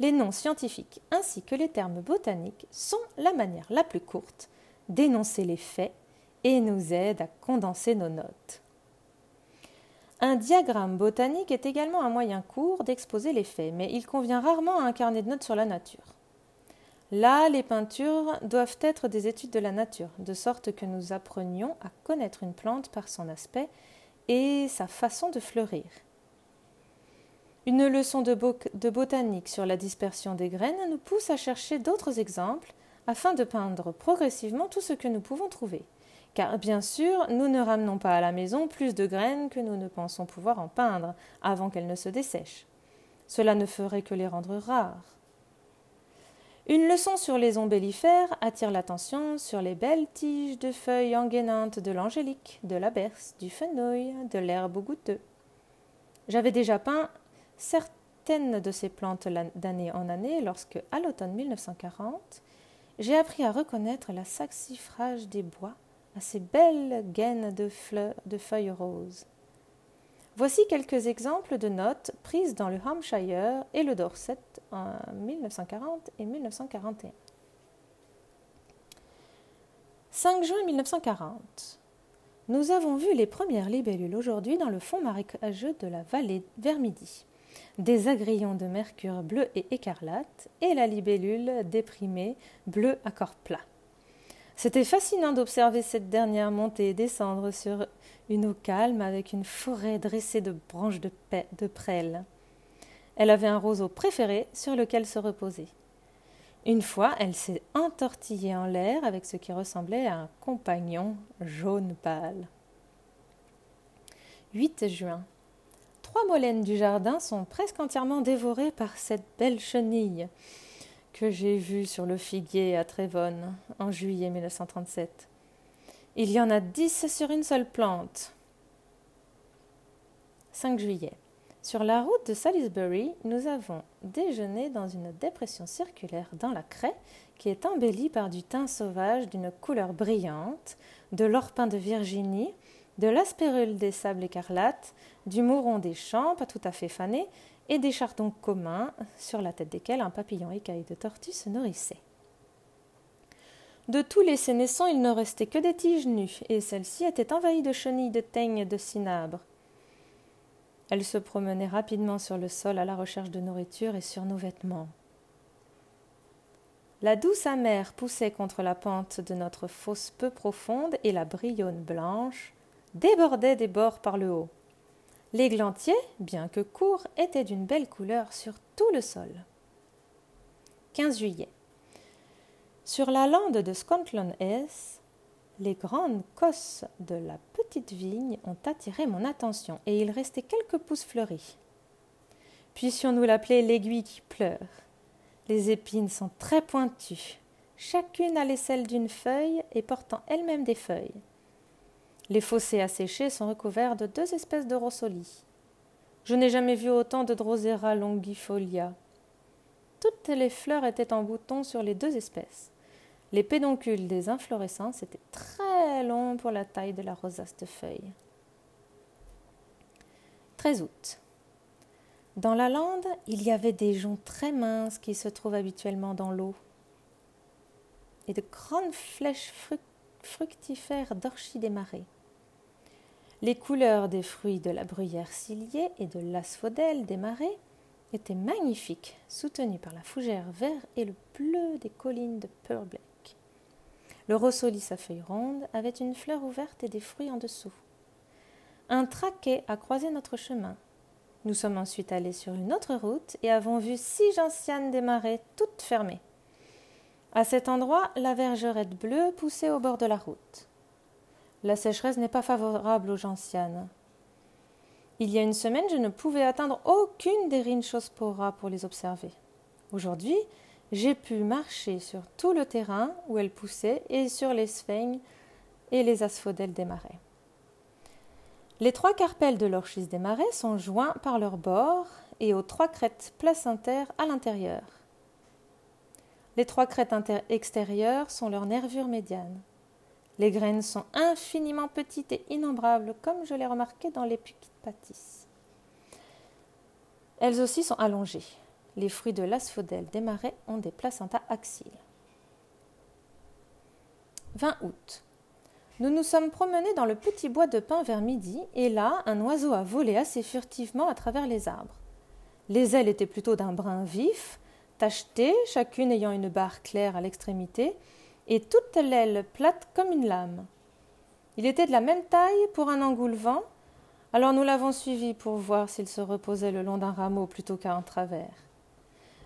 Les 0.00 0.12
noms 0.12 0.30
scientifiques 0.30 1.00
ainsi 1.10 1.40
que 1.42 1.54
les 1.54 1.70
termes 1.70 2.02
botaniques 2.02 2.66
sont 2.70 3.00
la 3.16 3.32
manière 3.32 3.66
la 3.70 3.84
plus 3.84 4.00
courte 4.00 4.50
d'énoncer 4.90 5.44
les 5.44 5.56
faits 5.56 5.94
et 6.44 6.60
nous 6.60 6.92
aide 6.92 7.22
à 7.22 7.28
condenser 7.40 7.94
nos 7.94 8.10
notes. 8.10 8.62
Un 10.20 10.36
diagramme 10.36 10.98
botanique 10.98 11.50
est 11.50 11.64
également 11.64 12.02
un 12.02 12.10
moyen 12.10 12.42
court 12.42 12.84
d'exposer 12.84 13.32
les 13.32 13.44
faits, 13.44 13.72
mais 13.74 13.90
il 13.90 14.06
convient 14.06 14.40
rarement 14.40 14.78
à 14.78 14.84
un 14.84 14.92
carnet 14.92 15.22
de 15.22 15.30
notes 15.30 15.42
sur 15.42 15.56
la 15.56 15.64
nature. 15.64 16.14
Là, 17.12 17.48
les 17.50 17.62
peintures 17.62 18.38
doivent 18.42 18.78
être 18.80 19.06
des 19.06 19.28
études 19.28 19.50
de 19.50 19.58
la 19.58 19.70
nature, 19.70 20.08
de 20.18 20.34
sorte 20.34 20.74
que 20.74 20.86
nous 20.86 21.12
apprenions 21.12 21.76
à 21.82 21.90
connaître 22.02 22.42
une 22.42 22.54
plante 22.54 22.88
par 22.88 23.08
son 23.08 23.28
aspect 23.28 23.68
et 24.28 24.66
sa 24.68 24.88
façon 24.88 25.30
de 25.30 25.38
fleurir. 25.38 25.84
Une 27.66 27.86
leçon 27.86 28.22
de, 28.22 28.34
botanique 28.90 29.48
sur 29.48 29.66
la 29.66 29.76
dispersion 29.76 30.34
des 30.34 30.48
graines 30.48 30.90
nous 30.90 30.98
pousse 30.98 31.30
à 31.30 31.36
chercher 31.36 31.78
d'autres 31.78 32.18
exemples 32.18 32.72
afin 33.06 33.34
de 33.34 33.44
peindre 33.44 33.92
progressivement 33.92 34.66
tout 34.66 34.80
ce 34.80 34.94
que 34.94 35.06
nous 35.06 35.20
pouvons 35.20 35.48
trouver 35.48 35.84
car 36.34 36.58
bien 36.58 36.80
sûr, 36.80 37.26
nous 37.28 37.48
ne 37.48 37.60
ramenons 37.60 37.98
pas 37.98 38.16
à 38.16 38.20
la 38.20 38.32
maison 38.32 38.68
plus 38.68 38.94
de 38.94 39.06
graines 39.06 39.50
que 39.50 39.60
nous 39.60 39.76
ne 39.76 39.88
pensons 39.88 40.24
pouvoir 40.24 40.58
en 40.58 40.68
peindre 40.68 41.14
avant 41.42 41.68
qu'elles 41.68 41.86
ne 41.86 41.94
se 41.94 42.08
dessèchent. 42.08 42.66
Cela 43.26 43.54
ne 43.54 43.66
ferait 43.66 44.02
que 44.02 44.14
les 44.14 44.26
rendre 44.26 44.56
rares. 44.56 45.16
Une 46.68 46.86
leçon 46.86 47.16
sur 47.16 47.38
les 47.38 47.58
ombellifères 47.58 48.36
attire 48.40 48.70
l'attention 48.70 49.36
sur 49.36 49.60
les 49.60 49.74
belles 49.74 50.06
tiges 50.14 50.60
de 50.60 50.70
feuilles 50.70 51.16
engainantes 51.16 51.80
de 51.80 51.90
l'angélique, 51.90 52.60
de 52.62 52.76
la 52.76 52.90
berce, 52.90 53.34
du 53.40 53.50
fenouil, 53.50 54.14
de 54.30 54.38
l'herbe 54.38 54.78
goûteux. 54.78 55.18
J'avais 56.28 56.52
déjà 56.52 56.78
peint 56.78 57.10
certaines 57.56 58.60
de 58.60 58.70
ces 58.70 58.88
plantes 58.88 59.26
d'année 59.56 59.90
en 59.90 60.08
année 60.08 60.40
lorsque, 60.40 60.80
à 60.92 61.00
l'automne 61.00 61.32
1940, 61.32 62.42
j'ai 63.00 63.18
appris 63.18 63.42
à 63.42 63.50
reconnaître 63.50 64.12
la 64.12 64.24
saxifrage 64.24 65.28
des 65.28 65.42
bois 65.42 65.74
à 66.16 66.20
ces 66.20 66.38
belles 66.38 67.04
gaines 67.10 67.52
de, 67.52 67.68
fleurs, 67.68 68.14
de 68.26 68.38
feuilles 68.38 68.70
roses. 68.70 69.26
Voici 70.36 70.62
quelques 70.66 71.08
exemples 71.08 71.58
de 71.58 71.68
notes 71.68 72.12
prises 72.22 72.54
dans 72.54 72.70
le 72.70 72.78
Hampshire 72.86 73.64
et 73.74 73.82
le 73.82 73.94
Dorset 73.94 74.38
en 74.70 74.94
1940 75.14 76.10
et 76.18 76.24
1941. 76.24 77.12
5 80.10 80.42
juin 80.42 80.64
1940. 80.64 81.78
Nous 82.48 82.70
avons 82.70 82.96
vu 82.96 83.14
les 83.14 83.26
premières 83.26 83.68
libellules 83.68 84.16
aujourd'hui 84.16 84.56
dans 84.56 84.70
le 84.70 84.78
fond 84.78 85.02
marécageux 85.02 85.76
de 85.80 85.86
la 85.86 86.02
vallée 86.02 86.42
vers 86.56 86.78
midi. 86.78 87.26
Des 87.76 88.08
agrillons 88.08 88.54
de 88.54 88.66
mercure 88.66 89.22
bleu 89.22 89.48
et 89.54 89.66
écarlate 89.70 90.48
et 90.62 90.72
la 90.72 90.86
libellule 90.86 91.62
déprimée 91.64 92.36
bleu 92.66 92.98
à 93.04 93.10
corps 93.10 93.34
plat. 93.34 93.60
C'était 94.56 94.84
fascinant 94.84 95.32
d'observer 95.32 95.82
cette 95.82 96.08
dernière 96.08 96.50
monter 96.50 96.90
et 96.90 96.94
descendre 96.94 97.50
sur 97.50 97.86
une 98.28 98.46
eau 98.46 98.54
calme 98.54 99.00
avec 99.00 99.32
une 99.32 99.44
forêt 99.44 99.98
dressée 99.98 100.40
de 100.40 100.54
branches 100.68 101.00
de, 101.00 101.10
de 101.58 101.66
prêle. 101.66 102.24
Elle 103.16 103.30
avait 103.30 103.46
un 103.46 103.58
roseau 103.58 103.88
préféré 103.88 104.48
sur 104.52 104.74
lequel 104.74 105.06
se 105.06 105.18
reposer. 105.18 105.68
Une 106.64 106.82
fois, 106.82 107.14
elle 107.18 107.34
s'est 107.34 107.62
entortillée 107.74 108.54
en 108.54 108.66
l'air 108.66 109.04
avec 109.04 109.24
ce 109.24 109.36
qui 109.36 109.52
ressemblait 109.52 110.06
à 110.06 110.16
un 110.16 110.28
compagnon 110.40 111.16
jaune 111.40 111.94
pâle. 112.02 112.46
8 114.54 114.88
juin. 114.88 115.24
Trois 116.02 116.24
molènes 116.26 116.62
du 116.62 116.76
jardin 116.76 117.18
sont 117.20 117.44
presque 117.44 117.80
entièrement 117.80 118.20
dévorées 118.20 118.70
par 118.70 118.96
cette 118.96 119.24
belle 119.38 119.58
chenille 119.58 120.28
que 121.12 121.30
j'ai 121.30 121.58
vue 121.58 121.86
sur 121.86 122.06
le 122.06 122.16
figuier 122.16 122.76
à 122.76 122.84
Trévonne 122.84 123.54
en 123.78 123.90
juillet 123.90 124.30
1937. 124.30 125.28
Il 126.14 126.30
y 126.30 126.38
en 126.38 126.50
a 126.50 126.60
dix 126.60 127.06
sur 127.06 127.30
une 127.30 127.42
seule 127.42 127.64
plante. 127.64 128.34
5 130.52 130.78
juillet. 130.78 131.14
Sur 131.62 131.84
la 131.84 132.02
route 132.02 132.26
de 132.26 132.34
Salisbury, 132.34 133.12
nous 133.24 133.46
avons 133.46 133.82
déjeuné 134.02 134.68
dans 134.68 134.86
une 134.86 135.12
dépression 135.12 135.64
circulaire 135.64 136.28
dans 136.34 136.50
la 136.50 136.62
craie 136.62 136.94
qui 137.38 137.48
est 137.48 137.64
embellie 137.64 138.10
par 138.10 138.28
du 138.28 138.42
thym 138.42 138.66
sauvage 138.66 139.30
d'une 139.30 139.50
couleur 139.62 139.94
brillante, 139.94 140.76
de 141.12 141.24
l'orpin 141.24 141.66
de 141.66 141.78
Virginie, 141.78 142.52
de 142.98 143.08
l'aspérule 143.08 143.78
des 143.78 143.92
sables 143.92 144.24
écarlates, 144.24 144.94
du 145.24 145.40
mouron 145.40 145.78
des 145.78 145.94
champs, 145.94 146.36
pas 146.36 146.44
tout 146.44 146.60
à 146.64 146.72
fait 146.72 146.88
fané, 146.88 147.26
et 147.70 147.78
des 147.78 147.90
chardons 147.90 148.32
communs, 148.42 148.92
sur 149.16 149.40
la 149.40 149.54
tête 149.54 149.70
desquels 149.70 150.02
un 150.02 150.10
papillon 150.10 150.50
écaille 150.50 150.84
de 150.84 150.94
tortue 150.94 151.32
se 151.32 151.48
nourrissait. 151.48 152.02
De 153.88 154.00
tous 154.00 154.20
les 154.20 154.36
sénessants, 154.36 154.86
il 154.86 155.00
ne 155.00 155.10
restait 155.10 155.46
que 155.46 155.58
des 155.58 155.74
tiges 155.74 156.06
nues, 156.06 156.40
et 156.48 156.60
celles-ci 156.60 157.04
étaient 157.04 157.32
envahies 157.32 157.62
de 157.62 157.72
chenilles 157.72 158.10
de 158.10 158.20
teigne 158.20 158.58
et 158.58 158.64
de 158.64 158.76
cinabre. 158.76 159.40
Elle 160.90 161.04
se 161.04 161.18
promenait 161.18 161.66
rapidement 161.66 162.18
sur 162.18 162.38
le 162.38 162.48
sol 162.48 162.78
à 162.78 162.84
la 162.84 162.94
recherche 162.94 163.30
de 163.30 163.40
nourriture 163.40 163.96
et 163.96 164.00
sur 164.00 164.24
nos 164.24 164.36
vêtements. 164.36 164.88
La 167.00 167.16
douce 167.16 167.46
amère 167.46 167.94
poussait 167.94 168.30
contre 168.30 168.62
la 168.62 168.76
pente 168.76 169.20
de 169.20 169.34
notre 169.34 169.66
fosse 169.66 170.12
peu 170.16 170.30
profonde 170.30 170.96
et 171.02 171.10
la 171.10 171.24
brillonne 171.24 171.82
blanche 171.82 172.54
débordait 172.94 173.56
des 173.56 173.66
bords 173.66 173.98
par 173.98 174.18
le 174.18 174.30
haut. 174.30 174.48
L'églantier, 175.32 175.96
bien 176.20 176.46
que 176.46 176.60
court, 176.60 177.06
était 177.16 177.42
d'une 177.42 177.66
belle 177.66 177.88
couleur 177.88 178.32
sur 178.32 178.52
tout 178.76 178.88
le 178.92 179.00
sol. 179.00 179.30
15 180.92 181.18
juillet. 181.18 181.48
Sur 182.84 183.12
la 183.12 183.28
lande 183.28 183.58
de 183.58 183.72
Scotland 183.72 184.34
S, 184.40 185.00
les 185.60 185.74
grandes 185.74 186.22
cosses 186.34 186.84
de 186.98 187.14
la 187.14 187.38
petite 187.52 187.92
vigne 187.92 188.38
ont 188.44 188.56
attiré 188.66 189.06
mon 189.06 189.24
attention 189.24 189.78
et 189.86 190.00
il 190.00 190.10
restait 190.10 190.42
quelques 190.42 190.78
pousses 190.78 191.04
fleuries. 191.04 191.56
Puissions-nous 192.74 193.22
l'appeler 193.22 193.62
l'aiguille 193.62 194.02
qui 194.02 194.20
pleure 194.20 194.58
Les 195.48 195.70
épines 195.70 196.08
sont 196.08 196.30
très 196.40 196.60
pointues. 196.60 197.38
Chacune 197.76 198.36
a 198.36 198.44
l'aisselle 198.44 198.88
d'une 198.88 199.08
feuille 199.08 199.62
et 199.72 199.82
portant 199.82 200.22
elle-même 200.26 200.64
des 200.64 200.74
feuilles. 200.74 201.14
Les 202.30 202.40
fossés 202.40 202.80
asséchés 202.80 203.30
sont 203.30 203.48
recouverts 203.48 203.94
de 203.94 204.06
deux 204.06 204.34
espèces 204.34 204.66
de 204.66 204.74
rossolis. 204.74 205.44
Je 206.24 206.34
n'ai 206.34 206.50
jamais 206.50 206.74
vu 206.74 206.90
autant 206.90 207.22
de 207.22 207.34
Drosera 207.34 207.94
longifolia. 207.94 208.92
Toutes 210.00 210.28
les 210.28 210.50
fleurs 210.50 210.84
étaient 210.84 211.12
en 211.12 211.22
bouton 211.22 211.62
sur 211.62 211.80
les 211.80 211.94
deux 211.94 212.16
espèces. 212.16 212.71
Les 213.32 213.42
pédoncules 213.42 214.06
des 214.06 214.28
inflorescences 214.28 215.02
étaient 215.02 215.18
très 215.30 216.04
longs 216.04 216.36
pour 216.36 216.50
la 216.50 216.66
taille 216.66 216.92
de 216.92 217.02
la 217.02 217.14
rosace 217.14 217.56
de 217.56 217.66
feuilles. 217.66 218.12
13 220.58 220.82
août. 220.82 221.20
Dans 222.36 222.54
la 222.54 222.68
lande, 222.68 223.06
il 223.26 223.42
y 223.42 223.50
avait 223.50 223.72
des 223.72 223.94
joncs 223.94 224.22
très 224.24 224.52
minces 224.52 224.98
qui 224.98 225.14
se 225.14 225.28
trouvent 225.28 225.54
habituellement 225.54 226.14
dans 226.14 226.30
l'eau 226.30 226.54
et 228.28 228.32
de 228.34 228.44
grandes 228.50 228.94
flèches 228.94 229.52
fructifères 230.22 231.14
d'orchis 231.14 231.58
des 231.58 231.70
marais. 231.70 232.04
Les 233.40 233.56
couleurs 233.56 234.08
des 234.08 234.22
fruits 234.22 234.60
de 234.60 234.70
la 234.70 234.84
bruyère 234.84 235.32
ciliée 235.32 235.88
et 235.98 236.06
de 236.06 236.20
l'asphodèle 236.20 237.06
des 237.06 237.16
marais 237.16 237.58
étaient 238.12 238.34
magnifiques, 238.34 239.16
soutenues 239.26 239.78
par 239.78 239.92
la 239.94 240.02
fougère 240.02 240.50
vert 240.52 240.86
et 240.96 241.04
le 241.04 241.14
bleu 241.34 241.78
des 241.80 241.90
collines 241.90 242.38
de 242.38 242.48
Purbley. 242.62 243.00
Le 244.32 244.36
rossolis 244.36 244.86
à 244.88 244.96
feuilles 244.96 245.20
rondes 245.28 245.68
avait 245.74 245.90
une 245.90 246.14
fleur 246.14 246.42
ouverte 246.42 246.82
et 246.82 246.88
des 246.88 247.00
fruits 247.00 247.30
en 247.30 247.36
dessous. 247.36 247.74
Un 248.88 249.04
traquet 249.04 249.62
a 249.68 249.76
croisé 249.76 250.10
notre 250.10 250.38
chemin. 250.38 250.74
Nous 251.44 251.52
sommes 251.52 251.76
ensuite 251.76 252.12
allés 252.12 252.32
sur 252.32 252.54
une 252.54 252.72
autre 252.72 252.94
route 252.94 253.36
et 253.42 253.50
avons 253.50 253.76
vu 253.76 253.98
six 253.98 254.32
gentianes 254.32 254.90
des 254.90 255.02
marais 255.02 255.42
toutes 255.56 255.82
fermées. 255.82 256.22
À 257.34 257.44
cet 257.44 257.68
endroit, 257.68 258.10
la 258.16 258.32
vergerette 258.32 258.98
bleue 258.98 259.32
poussait 259.36 259.68
au 259.68 259.80
bord 259.80 259.98
de 259.98 260.06
la 260.06 260.16
route. 260.16 260.66
La 261.62 261.76
sécheresse 261.76 262.16
n'est 262.16 262.28
pas 262.28 262.40
favorable 262.40 263.10
aux 263.10 263.18
gentianes. 263.18 263.86
Il 265.18 265.28
y 265.28 265.38
a 265.38 265.42
une 265.42 265.52
semaine, 265.52 265.90
je 265.90 265.96
ne 265.96 266.08
pouvais 266.08 266.42
atteindre 266.42 266.80
aucune 266.86 267.50
des 267.50 267.60
rhinchospora 267.60 268.52
pour 268.52 268.70
les 268.70 268.86
observer. 268.86 269.32
Aujourd'hui, 269.92 270.38
j'ai 270.92 271.14
pu 271.14 271.42
marcher 271.42 271.98
sur 271.98 272.20
tout 272.36 272.52
le 272.52 272.66
terrain 272.66 273.12
où 273.26 273.38
elles 273.38 273.50
poussaient 273.50 274.02
et 274.10 274.28
sur 274.28 274.52
les 274.52 274.66
sphènes 274.66 275.18
et 275.90 276.02
les 276.02 276.22
asphodèles 276.22 276.74
des 276.74 276.84
marais. 276.84 277.18
Les 278.78 278.92
trois 278.92 279.14
carpelles 279.14 279.58
de 279.58 279.66
l'orchis 279.66 280.06
des 280.06 280.18
marais 280.18 280.52
sont 280.52 280.76
joints 280.76 281.14
par 281.22 281.38
leurs 281.38 281.56
bords 281.56 282.08
et 282.40 282.52
aux 282.52 282.62
trois 282.62 282.88
crêtes 282.88 283.32
placentaires 283.38 284.12
à 284.18 284.26
l'intérieur. 284.26 284.82
Les 286.58 286.66
trois 286.66 286.86
crêtes 286.86 287.14
extérieures 287.48 288.30
sont 288.30 288.50
leurs 288.50 288.66
nervures 288.66 289.08
médianes. 289.08 289.60
Les 290.38 290.50
graines 290.50 290.82
sont 290.82 291.04
infiniment 291.14 291.88
petites 291.88 292.32
et 292.32 292.44
innombrables, 292.50 293.14
comme 293.22 293.46
je 293.46 293.54
l'ai 293.54 293.66
remarqué 293.66 294.10
dans 294.10 294.24
les 294.24 294.38
pâtisses. 294.82 295.46
Elles 297.38 297.60
aussi 297.60 297.82
sont 297.82 297.94
allongées. 297.94 298.44
Les 298.96 299.08
fruits 299.08 299.32
de 299.32 299.42
l'asphodèle 299.42 300.06
des 300.12 300.20
marais 300.20 300.54
ont 300.68 300.76
des 300.76 300.90
placentas 300.90 301.42
axiles. 301.48 301.86
20 304.56 304.76
août. 304.82 305.24
Nous 306.00 306.10
nous 306.10 306.22
sommes 306.22 306.50
promenés 306.50 306.92
dans 306.94 307.04
le 307.04 307.14
petit 307.14 307.48
bois 307.48 307.66
de 307.66 307.78
pin 307.78 308.02
vers 308.02 308.20
midi, 308.20 308.60
et 308.74 308.88
là, 308.88 309.22
un 309.26 309.40
oiseau 309.40 309.72
a 309.72 309.82
volé 309.82 310.16
assez 310.16 310.42
furtivement 310.42 311.08
à 311.08 311.14
travers 311.14 311.46
les 311.46 311.68
arbres. 311.68 311.94
Les 312.68 312.96
ailes 312.96 313.08
étaient 313.08 313.26
plutôt 313.26 313.56
d'un 313.56 313.72
brun 313.72 314.04
vif, 314.04 314.58
tachetées, 314.98 315.54
chacune 315.66 316.12
ayant 316.12 316.32
une 316.32 316.48
barre 316.48 316.82
claire 316.82 317.16
à 317.16 317.20
l'extrémité, 317.20 317.96
et 318.48 318.60
toute 318.60 318.96
l'aile 318.96 319.44
plate 319.54 319.88
comme 319.94 320.12
une 320.12 320.26
lame. 320.26 320.66
Il 321.56 321.66
était 321.66 321.86
de 321.86 321.92
la 321.92 322.00
même 322.00 322.24
taille 322.24 322.68
pour 322.74 322.88
un 322.88 323.00
engoulevent, 323.00 323.62
alors 324.32 324.52
nous 324.52 324.62
l'avons 324.62 324.92
suivi 324.92 325.34
pour 325.34 325.56
voir 325.56 325.88
s'il 325.88 326.08
se 326.08 326.20
reposait 326.20 326.72
le 326.72 326.82
long 326.82 326.98
d'un 326.98 327.12
rameau 327.12 327.46
plutôt 327.46 327.76
qu'à 327.76 327.94
un 327.94 328.02
travers. 328.02 328.71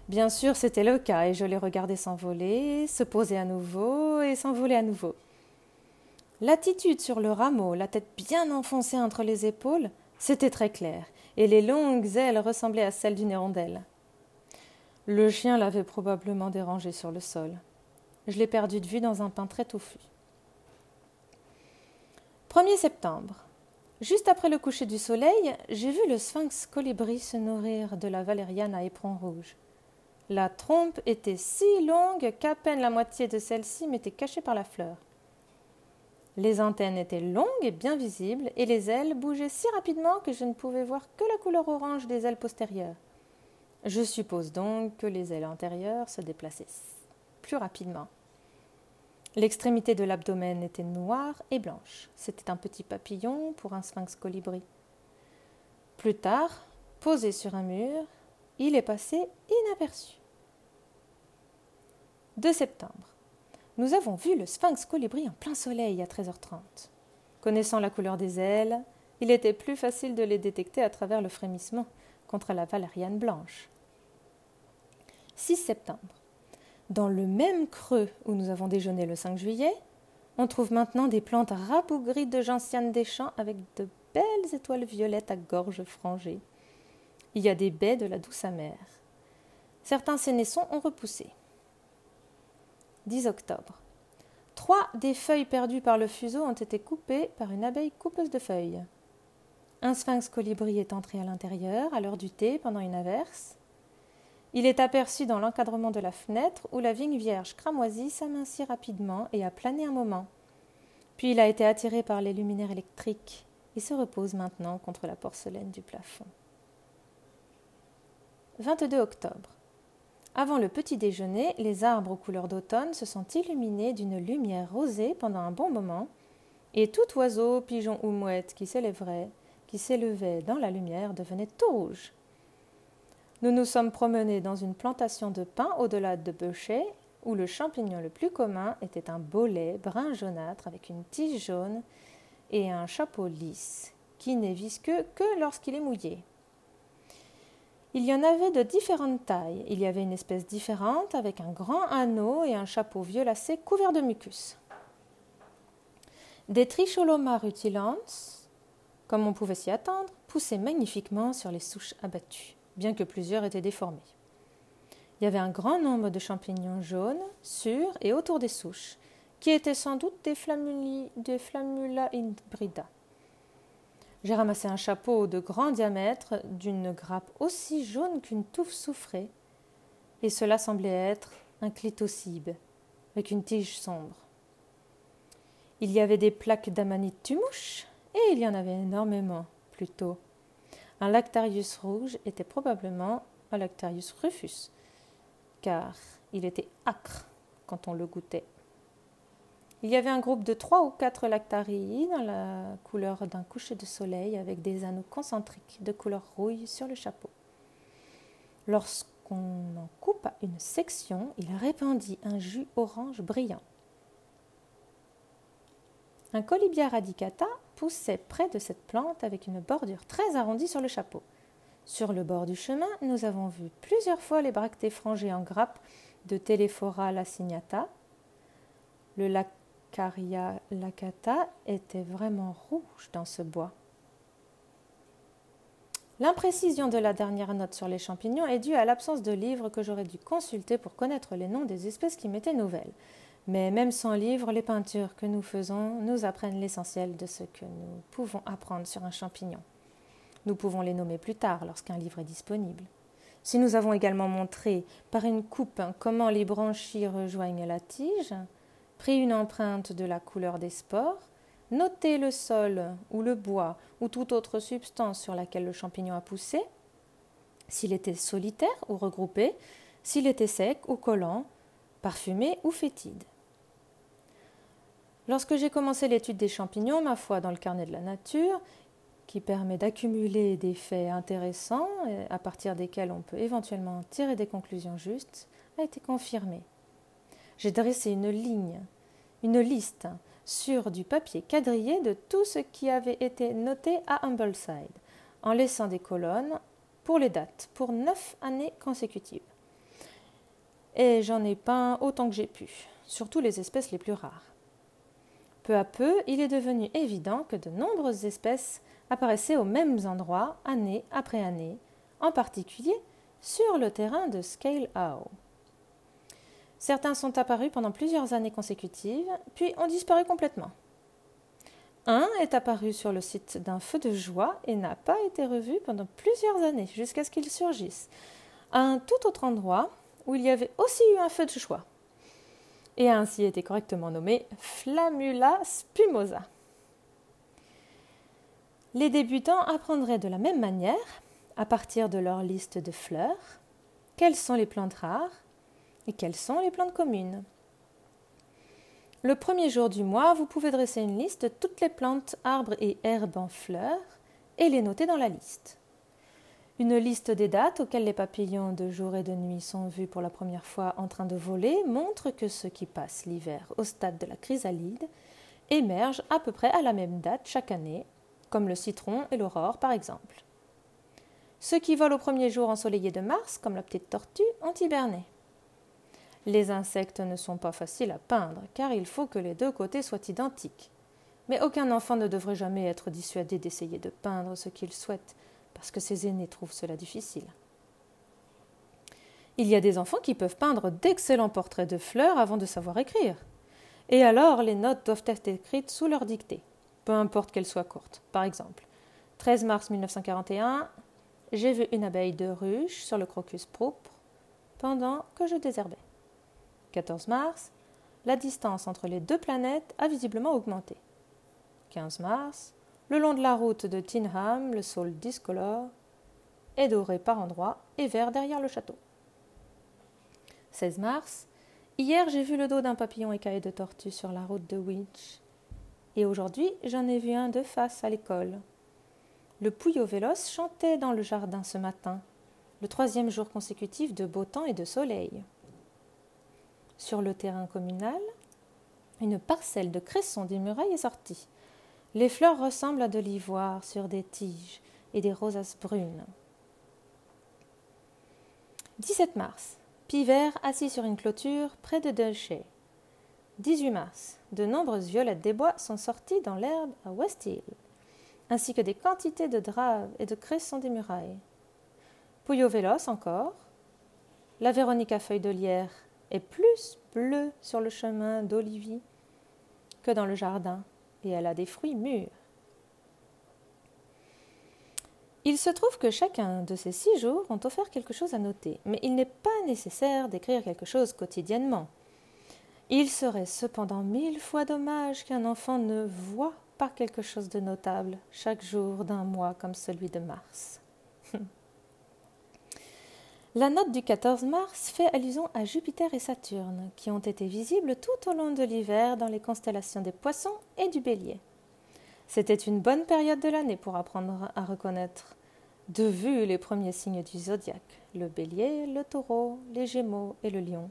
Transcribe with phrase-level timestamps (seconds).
[0.08, 4.36] Bien sûr, c'était le cas, et je l'ai regardé s'envoler, se poser à nouveau et
[4.36, 5.16] s'envoler à nouveau.
[6.40, 11.04] L'attitude sur le rameau, la tête bien enfoncée entre les épaules, c'était très clair,
[11.36, 13.82] et les longues ailes ressemblaient à celles d'une hirondelle.
[15.06, 17.52] Le chien l'avait probablement dérangé sur le sol.
[18.28, 19.98] Je l'ai perdu de vue dans un pain très touffu.
[22.50, 23.34] 1er septembre.
[24.00, 28.22] Juste après le coucher du soleil, j'ai vu le sphinx colibri se nourrir de la
[28.22, 29.56] valériane à éperon rouge.
[30.28, 34.64] La trompe était si longue qu'à peine la moitié de celle-ci m'était cachée par la
[34.64, 34.96] fleur.
[36.36, 40.44] Les antennes étaient longues et bien visibles, et les ailes bougeaient si rapidement que je
[40.44, 42.96] ne pouvais voir que la couleur orange des ailes postérieures.
[43.84, 46.66] Je suppose donc que les ailes antérieures se déplaçaient
[47.40, 48.08] plus rapidement.
[49.36, 52.10] L'extrémité de l'abdomen était noire et blanche.
[52.16, 54.62] C'était un petit papillon pour un sphinx colibri.
[55.96, 56.66] Plus tard,
[57.00, 58.04] posé sur un mur,
[58.58, 60.18] il est passé inaperçu.
[62.36, 63.14] 2 septembre.
[63.78, 66.60] Nous avons vu le sphinx colibri en plein soleil à 13h30.
[67.40, 68.82] Connaissant la couleur des ailes,
[69.20, 71.86] il était plus facile de les détecter à travers le frémissement
[72.26, 73.68] contre la valériane blanche.
[75.36, 75.98] 6 septembre.
[76.90, 79.74] Dans le même creux où nous avons déjeuné le 5 juillet,
[80.38, 85.30] on trouve maintenant des plantes rabougries de gentianes des champs avec de belles étoiles violettes
[85.30, 86.40] à gorge frangée.
[87.36, 88.78] Il y a des baies de la douce amère.
[89.82, 91.26] Certains sénessons ont repoussé.
[93.04, 93.78] 10 octobre.
[94.54, 98.38] Trois des feuilles perdues par le fuseau ont été coupées par une abeille coupeuse de
[98.38, 98.82] feuilles.
[99.82, 103.58] Un sphinx colibri est entré à l'intérieur à l'heure du thé pendant une averse.
[104.54, 109.28] Il est aperçu dans l'encadrement de la fenêtre où la vigne vierge cramoisie s'amincit rapidement
[109.34, 110.24] et a plané un moment.
[111.18, 113.44] Puis il a été attiré par les luminaires électriques
[113.76, 116.24] et se repose maintenant contre la porcelaine du plafond.
[118.58, 119.50] 22 octobre.
[120.34, 125.14] Avant le petit déjeuner, les arbres aux couleurs d'automne se sont illuminés d'une lumière rosée
[125.14, 126.08] pendant un bon moment,
[126.72, 129.28] et tout oiseau, pigeon ou mouette qui s'élèverait,
[129.66, 132.12] qui s'élevait dans la lumière devenait tout rouge.
[133.42, 136.86] Nous nous sommes promenés dans une plantation de pins au-delà de Beuchet,
[137.26, 141.82] où le champignon le plus commun était un bolet brun jaunâtre avec une tige jaune
[142.50, 146.24] et un chapeau lisse, qui n'est visqueux que lorsqu'il est mouillé.
[147.96, 149.64] Il y en avait de différentes tailles.
[149.70, 153.90] Il y avait une espèce différente avec un grand anneau et un chapeau violacé couvert
[153.90, 154.58] de mucus.
[156.50, 157.96] Des Tricholoma rutilans,
[159.08, 163.62] comme on pouvait s'y attendre, poussaient magnifiquement sur les souches abattues, bien que plusieurs étaient
[163.62, 163.96] déformés.
[165.18, 168.98] Il y avait un grand nombre de champignons jaunes sur et autour des souches,
[169.40, 170.34] qui étaient sans doute des,
[171.16, 172.84] des Flammula hybrida.
[174.26, 179.28] J'ai ramassé un chapeau de grand diamètre d'une grappe aussi jaune qu'une touffe soufrée,
[180.20, 181.30] et cela semblait être
[181.62, 182.50] un clitocybe,
[183.14, 184.16] avec une tige sombre.
[185.78, 187.86] Il y avait des plaques d'amanite tumouche,
[188.16, 190.18] et il y en avait énormément, plutôt.
[191.00, 194.72] Un lactarius rouge était probablement un lactarius rufus,
[195.62, 195.94] car
[196.32, 197.26] il était acre
[197.68, 198.42] quand on le goûtait.
[199.82, 203.74] Il y avait un groupe de trois ou quatre lactarii dans la couleur d'un coucher
[203.74, 207.28] de soleil avec des anneaux concentriques de couleur rouille sur le chapeau.
[208.66, 213.60] Lorsqu'on en coupa une section, il répandit un jus orange brillant.
[216.32, 220.88] Un colibia radicata poussait près de cette plante avec une bordure très arrondie sur le
[220.88, 221.22] chapeau.
[221.84, 225.78] Sur le bord du chemin, nous avons vu plusieurs fois les bractées frangées en grappes
[226.24, 227.88] de Telephora lacignata.
[229.16, 229.28] Le
[229.96, 233.72] Caria lacata était vraiment rouge dans ce bois.
[236.20, 239.82] L'imprécision de la dernière note sur les champignons est due à l'absence de livres que
[239.82, 242.92] j'aurais dû consulter pour connaître les noms des espèces qui m'étaient nouvelles.
[243.46, 247.64] Mais même sans livre, les peintures que nous faisons nous apprennent l'essentiel de ce que
[247.64, 249.62] nous pouvons apprendre sur un champignon.
[250.44, 252.84] Nous pouvons les nommer plus tard lorsqu'un livre est disponible.
[253.42, 258.34] Si nous avons également montré par une coupe comment les branchies rejoignent la tige,
[258.98, 261.28] pris une empreinte de la couleur des spores,
[261.70, 266.20] noté le sol ou le bois ou toute autre substance sur laquelle le champignon a
[266.20, 266.60] poussé,
[267.68, 269.54] s'il était solitaire ou regroupé,
[270.02, 271.46] s'il était sec ou collant,
[272.02, 273.24] parfumé ou fétide.
[275.28, 278.60] Lorsque j'ai commencé l'étude des champignons, ma foi dans le carnet de la nature,
[279.26, 281.88] qui permet d'accumuler des faits intéressants
[282.30, 286.62] à partir desquels on peut éventuellement tirer des conclusions justes, a été confirmée.
[287.58, 288.80] J'ai dressé une ligne,
[289.42, 290.08] une liste
[290.44, 294.86] sur du papier quadrillé de tout ce qui avait été noté à Humbleside,
[295.42, 296.58] en laissant des colonnes
[297.04, 299.40] pour les dates, pour neuf années consécutives.
[300.96, 302.68] Et j'en ai peint autant que j'ai pu,
[303.04, 304.42] surtout les espèces les plus rares.
[305.62, 310.56] Peu à peu, il est devenu évident que de nombreuses espèces apparaissaient aux mêmes endroits
[310.64, 311.78] année après année,
[312.20, 312.94] en particulier
[313.40, 315.28] sur le terrain de Scale Howe.
[316.78, 320.70] Certains sont apparus pendant plusieurs années consécutives, puis ont disparu complètement.
[322.06, 325.80] Un est apparu sur le site d'un feu de joie et n'a pas été revu
[325.84, 328.08] pendant plusieurs années, jusqu'à ce qu'il surgisse,
[328.70, 329.90] à un tout autre endroit
[330.26, 331.84] où il y avait aussi eu un feu de joie,
[332.96, 336.42] et a ainsi été correctement nommé Flammula spumosa.
[338.94, 340.94] Les débutants apprendraient de la même manière,
[341.56, 343.60] à partir de leur liste de fleurs,
[344.16, 345.42] quelles sont les plantes rares,
[346.06, 347.42] et quelles sont les plantes communes?
[349.22, 352.76] Le premier jour du mois, vous pouvez dresser une liste de toutes les plantes, arbres
[352.80, 353.98] et herbes en fleurs
[354.58, 355.78] et les noter dans la liste.
[356.78, 360.20] Une liste des dates auxquelles les papillons de jour et de nuit sont vus pour
[360.20, 364.18] la première fois en train de voler montre que ceux qui passent l'hiver au stade
[364.18, 365.08] de la chrysalide
[365.70, 368.04] émergent à peu près à la même date chaque année,
[368.50, 370.44] comme le citron et l'aurore par exemple.
[371.58, 375.24] Ceux qui volent au premier jour ensoleillé de mars, comme la petite tortue, ont hiberné.
[376.46, 380.02] Les insectes ne sont pas faciles à peindre, car il faut que les deux côtés
[380.02, 380.92] soient identiques.
[381.48, 385.34] Mais aucun enfant ne devrait jamais être dissuadé d'essayer de peindre ce qu'il souhaite,
[385.74, 387.46] parce que ses aînés trouvent cela difficile.
[389.58, 392.96] Il y a des enfants qui peuvent peindre d'excellents portraits de fleurs avant de savoir
[392.98, 393.36] écrire.
[394.08, 396.62] Et alors les notes doivent être écrites sous leur dictée,
[397.04, 398.22] peu importe qu'elles soient courtes.
[398.30, 398.86] Par exemple,
[399.38, 400.88] 13 mars 1941,
[401.52, 404.12] j'ai vu une abeille de ruche sur le crocus pourpre
[404.78, 405.96] pendant que je désherbais.
[406.96, 407.72] 14 mars,
[408.24, 410.96] la distance entre les deux planètes a visiblement augmenté.
[411.90, 412.72] 15 mars,
[413.10, 415.90] le long de la route de Tinham, le sol discolore
[416.78, 418.94] est doré par endroits et vert derrière le château.
[420.70, 421.48] 16 mars,
[421.98, 425.42] hier j'ai vu le dos d'un papillon écaillé de tortue sur la route de Winch.
[426.16, 428.58] Et aujourd'hui j'en ai vu un de face à l'école.
[429.60, 432.22] Le pouillot véloce chantait dans le jardin ce matin,
[432.80, 435.44] le troisième jour consécutif de beau temps et de soleil.
[436.98, 438.20] Sur le terrain communal,
[439.20, 441.48] une parcelle de cressons des murailles est sortie.
[442.14, 444.80] Les fleurs ressemblent à de l'ivoire sur des tiges
[445.14, 446.24] et des rosas brunes.
[448.98, 449.78] 17 mars.
[450.08, 452.64] Pivert assis sur une clôture près de Delchet.
[453.58, 454.38] 18 mars.
[454.52, 457.62] De nombreuses violettes des bois sont sorties dans l'herbe à West Hill
[458.50, 461.38] ainsi que des quantités de draps et de cressons des murailles.
[462.44, 463.54] Pouillot véloce encore.
[464.60, 465.90] La Véronique à feuilles de lierre
[466.30, 469.02] est plus bleue sur le chemin d'Olivie
[470.02, 470.82] que dans le jardin,
[471.24, 472.28] et elle a des fruits mûrs.
[475.44, 478.80] Il se trouve que chacun de ces six jours ont offert quelque chose à noter,
[478.84, 481.86] mais il n'est pas nécessaire d'écrire quelque chose quotidiennement.
[482.90, 488.18] Il serait cependant mille fois dommage qu'un enfant ne voie pas quelque chose de notable
[488.30, 490.80] chaque jour d'un mois comme celui de mars.
[493.56, 497.96] La note du 14 mars fait allusion à Jupiter et Saturne, qui ont été visibles
[497.96, 501.40] tout au long de l'hiver dans les constellations des poissons et du bélier.
[502.26, 505.36] C'était une bonne période de l'année pour apprendre à reconnaître
[505.88, 510.60] de vue les premiers signes du zodiaque, le bélier, le taureau, les gémeaux et le
[510.60, 510.90] lion,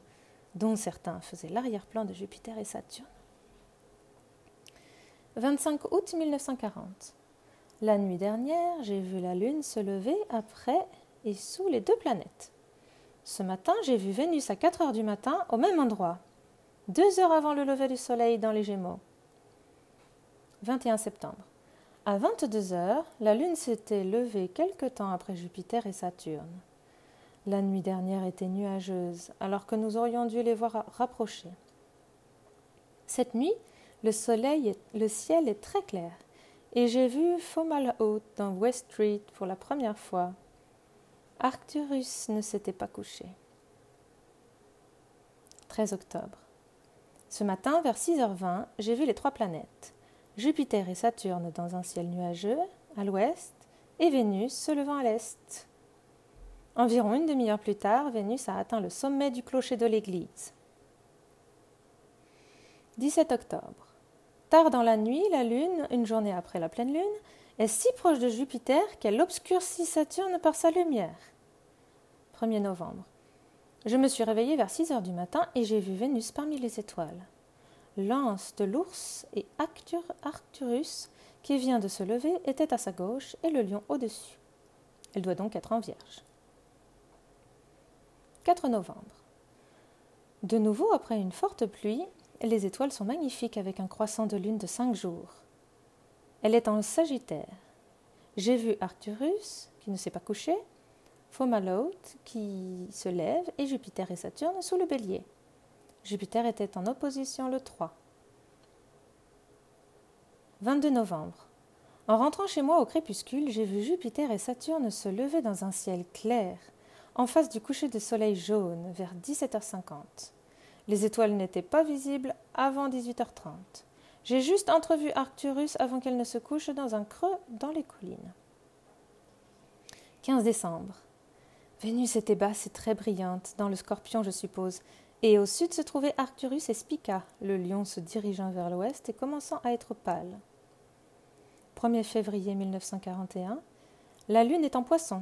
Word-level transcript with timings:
dont 0.56 0.76
certains 0.76 1.20
faisaient 1.20 1.50
l'arrière-plan 1.50 2.04
de 2.04 2.14
Jupiter 2.14 2.58
et 2.58 2.66
Saturne. 2.66 3.06
25 5.36 5.92
août 5.92 6.16
1940. 6.18 7.14
La 7.84 8.00
nuit 8.00 8.18
dernière, 8.18 8.82
j'ai 8.82 9.02
vu 9.02 9.20
la 9.20 9.36
Lune 9.36 9.62
se 9.62 9.80
lever 9.80 10.18
après 10.32 10.84
et 11.26 11.36
sous 11.36 11.68
les 11.68 11.82
deux 11.82 11.98
planètes. 11.98 12.54
Ce 13.26 13.42
matin, 13.42 13.74
j'ai 13.84 13.98
vu 13.98 14.12
Vénus 14.12 14.52
à 14.52 14.56
4 14.56 14.82
heures 14.84 14.92
du 14.92 15.02
matin 15.02 15.44
au 15.50 15.58
même 15.58 15.80
endroit, 15.80 16.20
deux 16.88 17.20
heures 17.20 17.32
avant 17.32 17.56
le 17.56 17.64
lever 17.64 17.88
du 17.88 17.98
Soleil 17.98 18.38
dans 18.38 18.52
les 18.52 18.62
Gémeaux. 18.62 19.00
21 20.62 20.98
septembre. 20.98 21.44
À 22.06 22.20
22 22.20 22.74
heures, 22.74 23.04
la 23.20 23.34
Lune 23.34 23.56
s'était 23.56 24.04
levée 24.04 24.48
quelque 24.48 24.86
temps 24.86 25.10
après 25.10 25.36
Jupiter 25.36 25.88
et 25.88 25.92
Saturne. 25.92 26.60
La 27.48 27.64
nuit 27.64 27.82
dernière 27.82 28.24
était 28.26 28.46
nuageuse, 28.46 29.32
alors 29.40 29.66
que 29.66 29.76
nous 29.76 29.98
aurions 29.98 30.28
dû 30.28 30.44
les 30.44 30.54
voir 30.54 30.86
rapprocher. 30.96 31.50
Cette 33.08 33.34
nuit, 33.34 33.54
le 34.04 34.12
soleil, 34.12 34.76
le 34.94 35.08
ciel 35.08 35.50
est 35.50 35.62
très 35.62 35.82
clair, 35.82 36.12
et 36.74 36.88
j'ai 36.88 37.08
vu 37.08 37.40
Fomalhaut 37.40 38.22
dans 38.36 38.52
West 38.52 38.86
Street 38.92 39.22
pour 39.34 39.48
la 39.48 39.56
première 39.56 39.98
fois. 39.98 40.32
Arcturus 41.40 42.30
ne 42.30 42.42
s'était 42.42 42.74
pas 42.74 42.88
couché. 42.88 43.26
13 45.68 45.94
octobre. 45.94 46.38
Ce 47.30 47.44
matin, 47.44 47.82
vers 47.82 47.98
6h20, 47.98 48.66
j'ai 48.80 48.96
vu 48.96 49.06
les 49.06 49.14
trois 49.14 49.32
planètes. 49.32 49.94
Jupiter 50.38 50.88
et 50.88 50.96
Saturne 50.96 51.52
dans 51.54 51.76
un 51.76 51.84
ciel 51.84 52.10
nuageux, 52.10 52.58
à 52.98 53.04
l'ouest, 53.04 53.54
et 54.00 54.10
Vénus 54.10 54.54
se 54.54 54.72
levant 54.72 54.96
à 54.96 55.04
l'est. 55.04 55.68
Environ 56.78 57.14
une 57.14 57.26
demi-heure 57.26 57.60
plus 57.60 57.76
tard, 57.76 58.12
Vénus 58.12 58.48
a 58.48 58.58
atteint 58.58 58.80
le 58.80 58.90
sommet 58.90 59.32
du 59.32 59.44
clocher 59.44 59.76
de 59.76 59.86
l'église. 59.86 60.54
17 62.98 63.34
octobre. 63.34 63.88
Tard 64.50 64.70
dans 64.70 64.84
la 64.84 64.96
nuit, 64.96 65.24
la 65.32 65.44
Lune, 65.44 65.88
une 65.92 66.06
journée 66.06 66.34
après 66.34 66.60
la 66.60 66.70
pleine 66.70 66.94
Lune, 66.94 67.04
est 67.60 67.68
si 67.68 67.88
proche 67.96 68.20
de 68.20 68.30
Jupiter 68.30 68.84
qu'elle 69.00 69.22
obscurcit 69.22 69.86
Saturne 69.86 70.40
par 70.42 70.56
sa 70.56 70.72
lumière. 70.72 71.16
1er 72.40 72.60
novembre. 72.60 73.04
Je 73.86 73.98
me 73.98 74.08
suis 74.08 74.24
réveillée 74.24 74.58
vers 74.58 74.70
6 74.70 74.92
heures 74.92 75.02
du 75.02 75.12
matin 75.12 75.48
et 75.56 75.64
j'ai 75.64 75.80
vu 75.80 75.94
Vénus 75.94 76.32
parmi 76.32 76.58
les 76.58 76.80
étoiles. 76.80 77.26
L'anse 77.98 78.56
de 78.58 78.66
l'ours 78.66 79.26
et 79.34 79.46
Arcturus, 79.58 81.10
qui 81.44 81.58
vient 81.58 81.80
de 81.80 81.88
se 81.88 82.04
lever, 82.04 82.34
était 82.46 82.74
à 82.74 82.78
sa 82.78 82.92
gauche 82.92 83.36
et 83.44 83.50
le 83.50 83.62
lion 83.62 83.84
au-dessus. 83.88 84.38
Elle 85.14 85.22
doit 85.22 85.36
donc 85.36 85.56
être 85.56 85.72
en 85.72 85.80
vierge. 85.80 86.24
4 88.44 88.68
novembre. 88.68 89.24
De 90.44 90.58
nouveau, 90.58 90.92
après 90.94 91.20
une 91.20 91.32
forte 91.32 91.66
pluie, 91.66 92.04
les 92.42 92.66
étoiles 92.66 92.92
sont 92.92 93.06
magnifiques 93.06 93.58
avec 93.58 93.80
un 93.80 93.88
croissant 93.88 94.26
de 94.26 94.36
lune 94.36 94.58
de 94.58 94.68
cinq 94.68 94.94
jours. 94.94 95.45
Elle 96.46 96.54
est 96.54 96.68
en 96.68 96.84
Sagittaire. 96.84 97.50
J'ai 98.38 98.56
vu 98.56 98.76
Arcturus, 98.80 99.72
qui 99.80 99.90
ne 99.90 99.96
s'est 99.96 100.12
pas 100.12 100.20
couché, 100.20 100.56
Fomalhaut, 101.32 101.90
qui 102.24 102.86
se 102.92 103.10
lève, 103.10 103.50
et 103.58 103.66
Jupiter 103.66 104.12
et 104.12 104.16
Saturne 104.16 104.62
sous 104.62 104.78
le 104.78 104.86
bélier. 104.86 105.24
Jupiter 106.04 106.46
était 106.46 106.78
en 106.78 106.86
opposition 106.86 107.50
le 107.50 107.60
3. 107.60 107.96
22 110.62 110.92
novembre. 110.92 111.48
En 112.08 112.20
rentrant 112.20 112.46
chez 112.46 112.62
moi 112.62 112.80
au 112.80 112.86
crépuscule, 112.86 113.50
j'ai 113.50 113.66
vu 113.66 113.82
Jupiter 113.82 114.30
et 114.30 114.38
Saturne 114.38 114.92
se 114.92 115.10
lever 115.10 115.42
dans 115.42 115.66
un 115.66 115.72
ciel 115.72 116.06
clair, 116.14 116.60
en 117.16 117.26
face 117.26 117.50
du 117.50 117.60
coucher 117.60 117.90
de 117.90 117.98
soleil 117.98 118.36
jaune, 118.36 118.92
vers 118.92 119.16
17h50. 119.16 120.32
Les 120.88 121.06
étoiles 121.06 121.36
n'étaient 121.36 121.64
pas 121.64 121.84
visibles 121.84 122.36
avant 122.54 122.88
18h30. 122.88 123.85
J'ai 124.26 124.42
juste 124.42 124.72
entrevu 124.72 125.12
Arcturus 125.14 125.78
avant 125.80 126.00
qu'elle 126.00 126.18
ne 126.18 126.24
se 126.24 126.40
couche 126.40 126.72
dans 126.72 126.96
un 126.96 127.04
creux 127.04 127.38
dans 127.48 127.70
les 127.70 127.84
collines. 127.84 128.34
15 130.24 130.44
décembre. 130.44 130.96
Vénus 131.80 132.16
était 132.16 132.34
basse 132.34 132.66
et 132.66 132.72
très 132.72 132.96
brillante, 132.96 133.54
dans 133.60 133.70
le 133.70 133.76
scorpion, 133.76 134.24
je 134.24 134.32
suppose, 134.32 134.80
et 135.22 135.38
au 135.38 135.46
sud 135.46 135.76
se 135.76 135.84
trouvaient 135.84 136.16
Arcturus 136.18 136.70
et 136.70 136.74
Spica, 136.74 137.24
le 137.40 137.56
lion 137.56 137.86
se 137.86 138.00
dirigeant 138.00 138.50
vers 138.50 138.72
l'ouest 138.72 139.08
et 139.10 139.14
commençant 139.14 139.60
à 139.64 139.74
être 139.74 139.94
pâle. 139.94 140.40
1er 141.80 142.04
février 142.04 142.56
1941. 142.56 143.60
La 144.28 144.44
lune 144.44 144.64
est 144.64 144.76
en 144.76 144.82
poisson. 144.82 145.22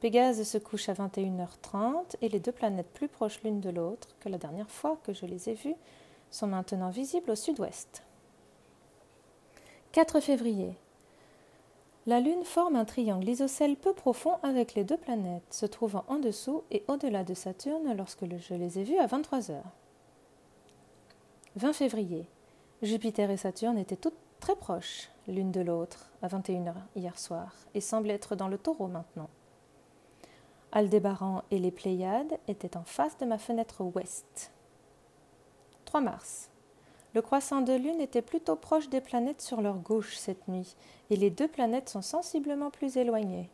Pégase 0.00 0.42
se 0.42 0.58
couche 0.58 0.88
à 0.88 0.94
21h30 0.94 2.16
et 2.22 2.28
les 2.28 2.40
deux 2.40 2.50
planètes 2.50 2.92
plus 2.92 3.08
proches 3.08 3.40
l'une 3.44 3.60
de 3.60 3.70
l'autre 3.70 4.08
que 4.18 4.28
la 4.28 4.38
dernière 4.38 4.70
fois 4.70 4.98
que 5.04 5.12
je 5.12 5.26
les 5.26 5.48
ai 5.48 5.54
vues 5.54 5.76
sont 6.34 6.46
maintenant 6.48 6.90
visibles 6.90 7.30
au 7.30 7.36
sud-ouest. 7.36 8.02
4 9.92 10.18
février. 10.18 10.74
La 12.06 12.18
Lune 12.18 12.42
forme 12.42 12.74
un 12.74 12.84
triangle 12.84 13.28
isocèle 13.28 13.76
peu 13.76 13.92
profond 13.92 14.38
avec 14.42 14.74
les 14.74 14.82
deux 14.82 14.96
planètes, 14.96 15.44
se 15.50 15.64
trouvant 15.64 16.04
en 16.08 16.18
dessous 16.18 16.64
et 16.72 16.84
au-delà 16.88 17.22
de 17.22 17.34
Saturne 17.34 17.96
lorsque 17.96 18.26
je 18.26 18.54
les 18.54 18.80
ai 18.80 18.82
vues 18.82 18.98
à 18.98 19.06
23 19.06 19.52
heures. 19.52 19.70
20 21.54 21.72
février. 21.72 22.26
Jupiter 22.82 23.30
et 23.30 23.36
Saturne 23.36 23.78
étaient 23.78 23.94
toutes 23.94 24.18
très 24.40 24.56
proches 24.56 25.10
l'une 25.28 25.52
de 25.52 25.60
l'autre 25.60 26.10
à 26.20 26.26
21 26.26 26.66
heures 26.66 26.86
hier 26.96 27.16
soir 27.16 27.54
et 27.74 27.80
semblent 27.80 28.10
être 28.10 28.34
dans 28.34 28.48
le 28.48 28.58
taureau 28.58 28.88
maintenant. 28.88 29.30
Aldébaran 30.72 31.44
et 31.52 31.60
les 31.60 31.70
Pléiades 31.70 32.38
étaient 32.48 32.76
en 32.76 32.82
face 32.82 33.16
de 33.18 33.24
ma 33.24 33.38
fenêtre 33.38 33.82
ouest. 33.84 34.50
3 35.94 36.00
mars. 36.00 36.50
Le 37.14 37.22
croissant 37.22 37.60
de 37.60 37.72
lune 37.72 38.00
était 38.00 38.20
plutôt 38.20 38.56
proche 38.56 38.88
des 38.88 39.00
planètes 39.00 39.40
sur 39.40 39.60
leur 39.60 39.78
gauche 39.78 40.16
cette 40.16 40.48
nuit, 40.48 40.74
et 41.08 41.14
les 41.14 41.30
deux 41.30 41.46
planètes 41.46 41.88
sont 41.88 42.02
sensiblement 42.02 42.72
plus 42.72 42.96
éloignées. 42.96 43.48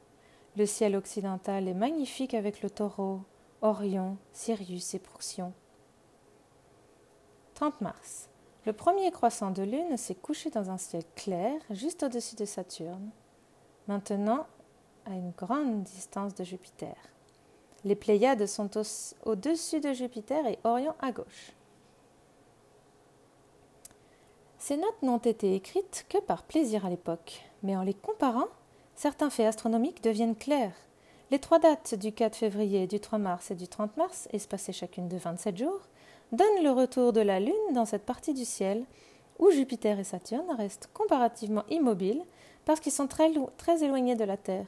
Le 0.57 0.65
ciel 0.65 0.97
occidental 0.97 1.69
est 1.69 1.75
magnifique 1.75 2.33
avec 2.33 2.63
le 2.63 2.71
taureau, 2.71 3.21
Orion, 3.61 4.17
Sirius 4.33 4.95
et 4.95 4.99
Proxion. 5.01 5.53
30 7.57 7.83
mars. 7.83 8.31
Le 8.65 8.73
premier 8.73 9.11
croissant 9.11 9.51
de 9.51 9.63
lune 9.63 9.99
s'est 9.99 10.15
couché 10.15 10.49
dans 10.49 10.71
un 10.71 10.79
ciel 10.79 11.03
clair 11.17 11.61
juste 11.69 12.05
au-dessus 12.05 12.37
de 12.37 12.47
Saturne, 12.47 13.11
maintenant 13.87 14.47
à 15.05 15.11
une 15.11 15.33
grande 15.33 15.83
distance 15.83 16.35
de 16.35 16.45
Jupiter. 16.45 16.97
Les 17.85 17.97
Pléiades 17.97 18.47
sont 18.47 18.71
au-dessus 19.27 19.81
de 19.81 19.93
Jupiter 19.93 20.47
et 20.47 20.59
Orion 20.65 20.95
à 21.01 21.13
gauche. 21.13 21.53
Ces 24.61 24.77
notes 24.77 25.03
n'ont 25.03 25.17
été 25.17 25.55
écrites 25.55 26.05
que 26.11 26.19
par 26.19 26.43
plaisir 26.43 26.85
à 26.85 26.91
l'époque, 26.91 27.41
mais 27.63 27.79
en 27.79 27.83
les 27.83 27.95
comparant, 27.95 28.49
certains 28.95 29.31
faits 29.31 29.47
astronomiques 29.47 30.05
deviennent 30.05 30.37
clairs. 30.37 30.75
Les 31.31 31.39
trois 31.39 31.59
dates 31.59 31.95
du 31.95 32.13
4 32.13 32.37
février, 32.37 32.87
du 32.87 33.01
3 33.01 33.19
mars 33.19 33.51
et 33.51 33.55
du 33.55 33.69
30 33.69 33.97
mars, 33.97 34.29
espacées 34.35 34.75
chacune 34.75 35.09
de 35.09 35.17
27 35.17 35.57
jours, 35.57 35.81
donnent 36.33 36.63
le 36.63 36.73
retour 36.73 37.15
de 37.15 37.23
la 37.23 37.41
Lune 37.41 37.55
dans 37.73 37.87
cette 37.87 38.05
partie 38.05 38.35
du 38.35 38.45
ciel 38.45 38.85
où 39.39 39.51
Jupiter 39.51 39.99
et 39.99 40.05
Saturne 40.05 40.55
restent 40.59 40.91
comparativement 40.93 41.65
immobiles 41.71 42.23
parce 42.67 42.81
qu'ils 42.81 42.93
sont 42.93 43.09
très, 43.09 43.33
éloignés 43.83 44.15
de 44.15 44.25
la 44.25 44.37
Terre. 44.37 44.67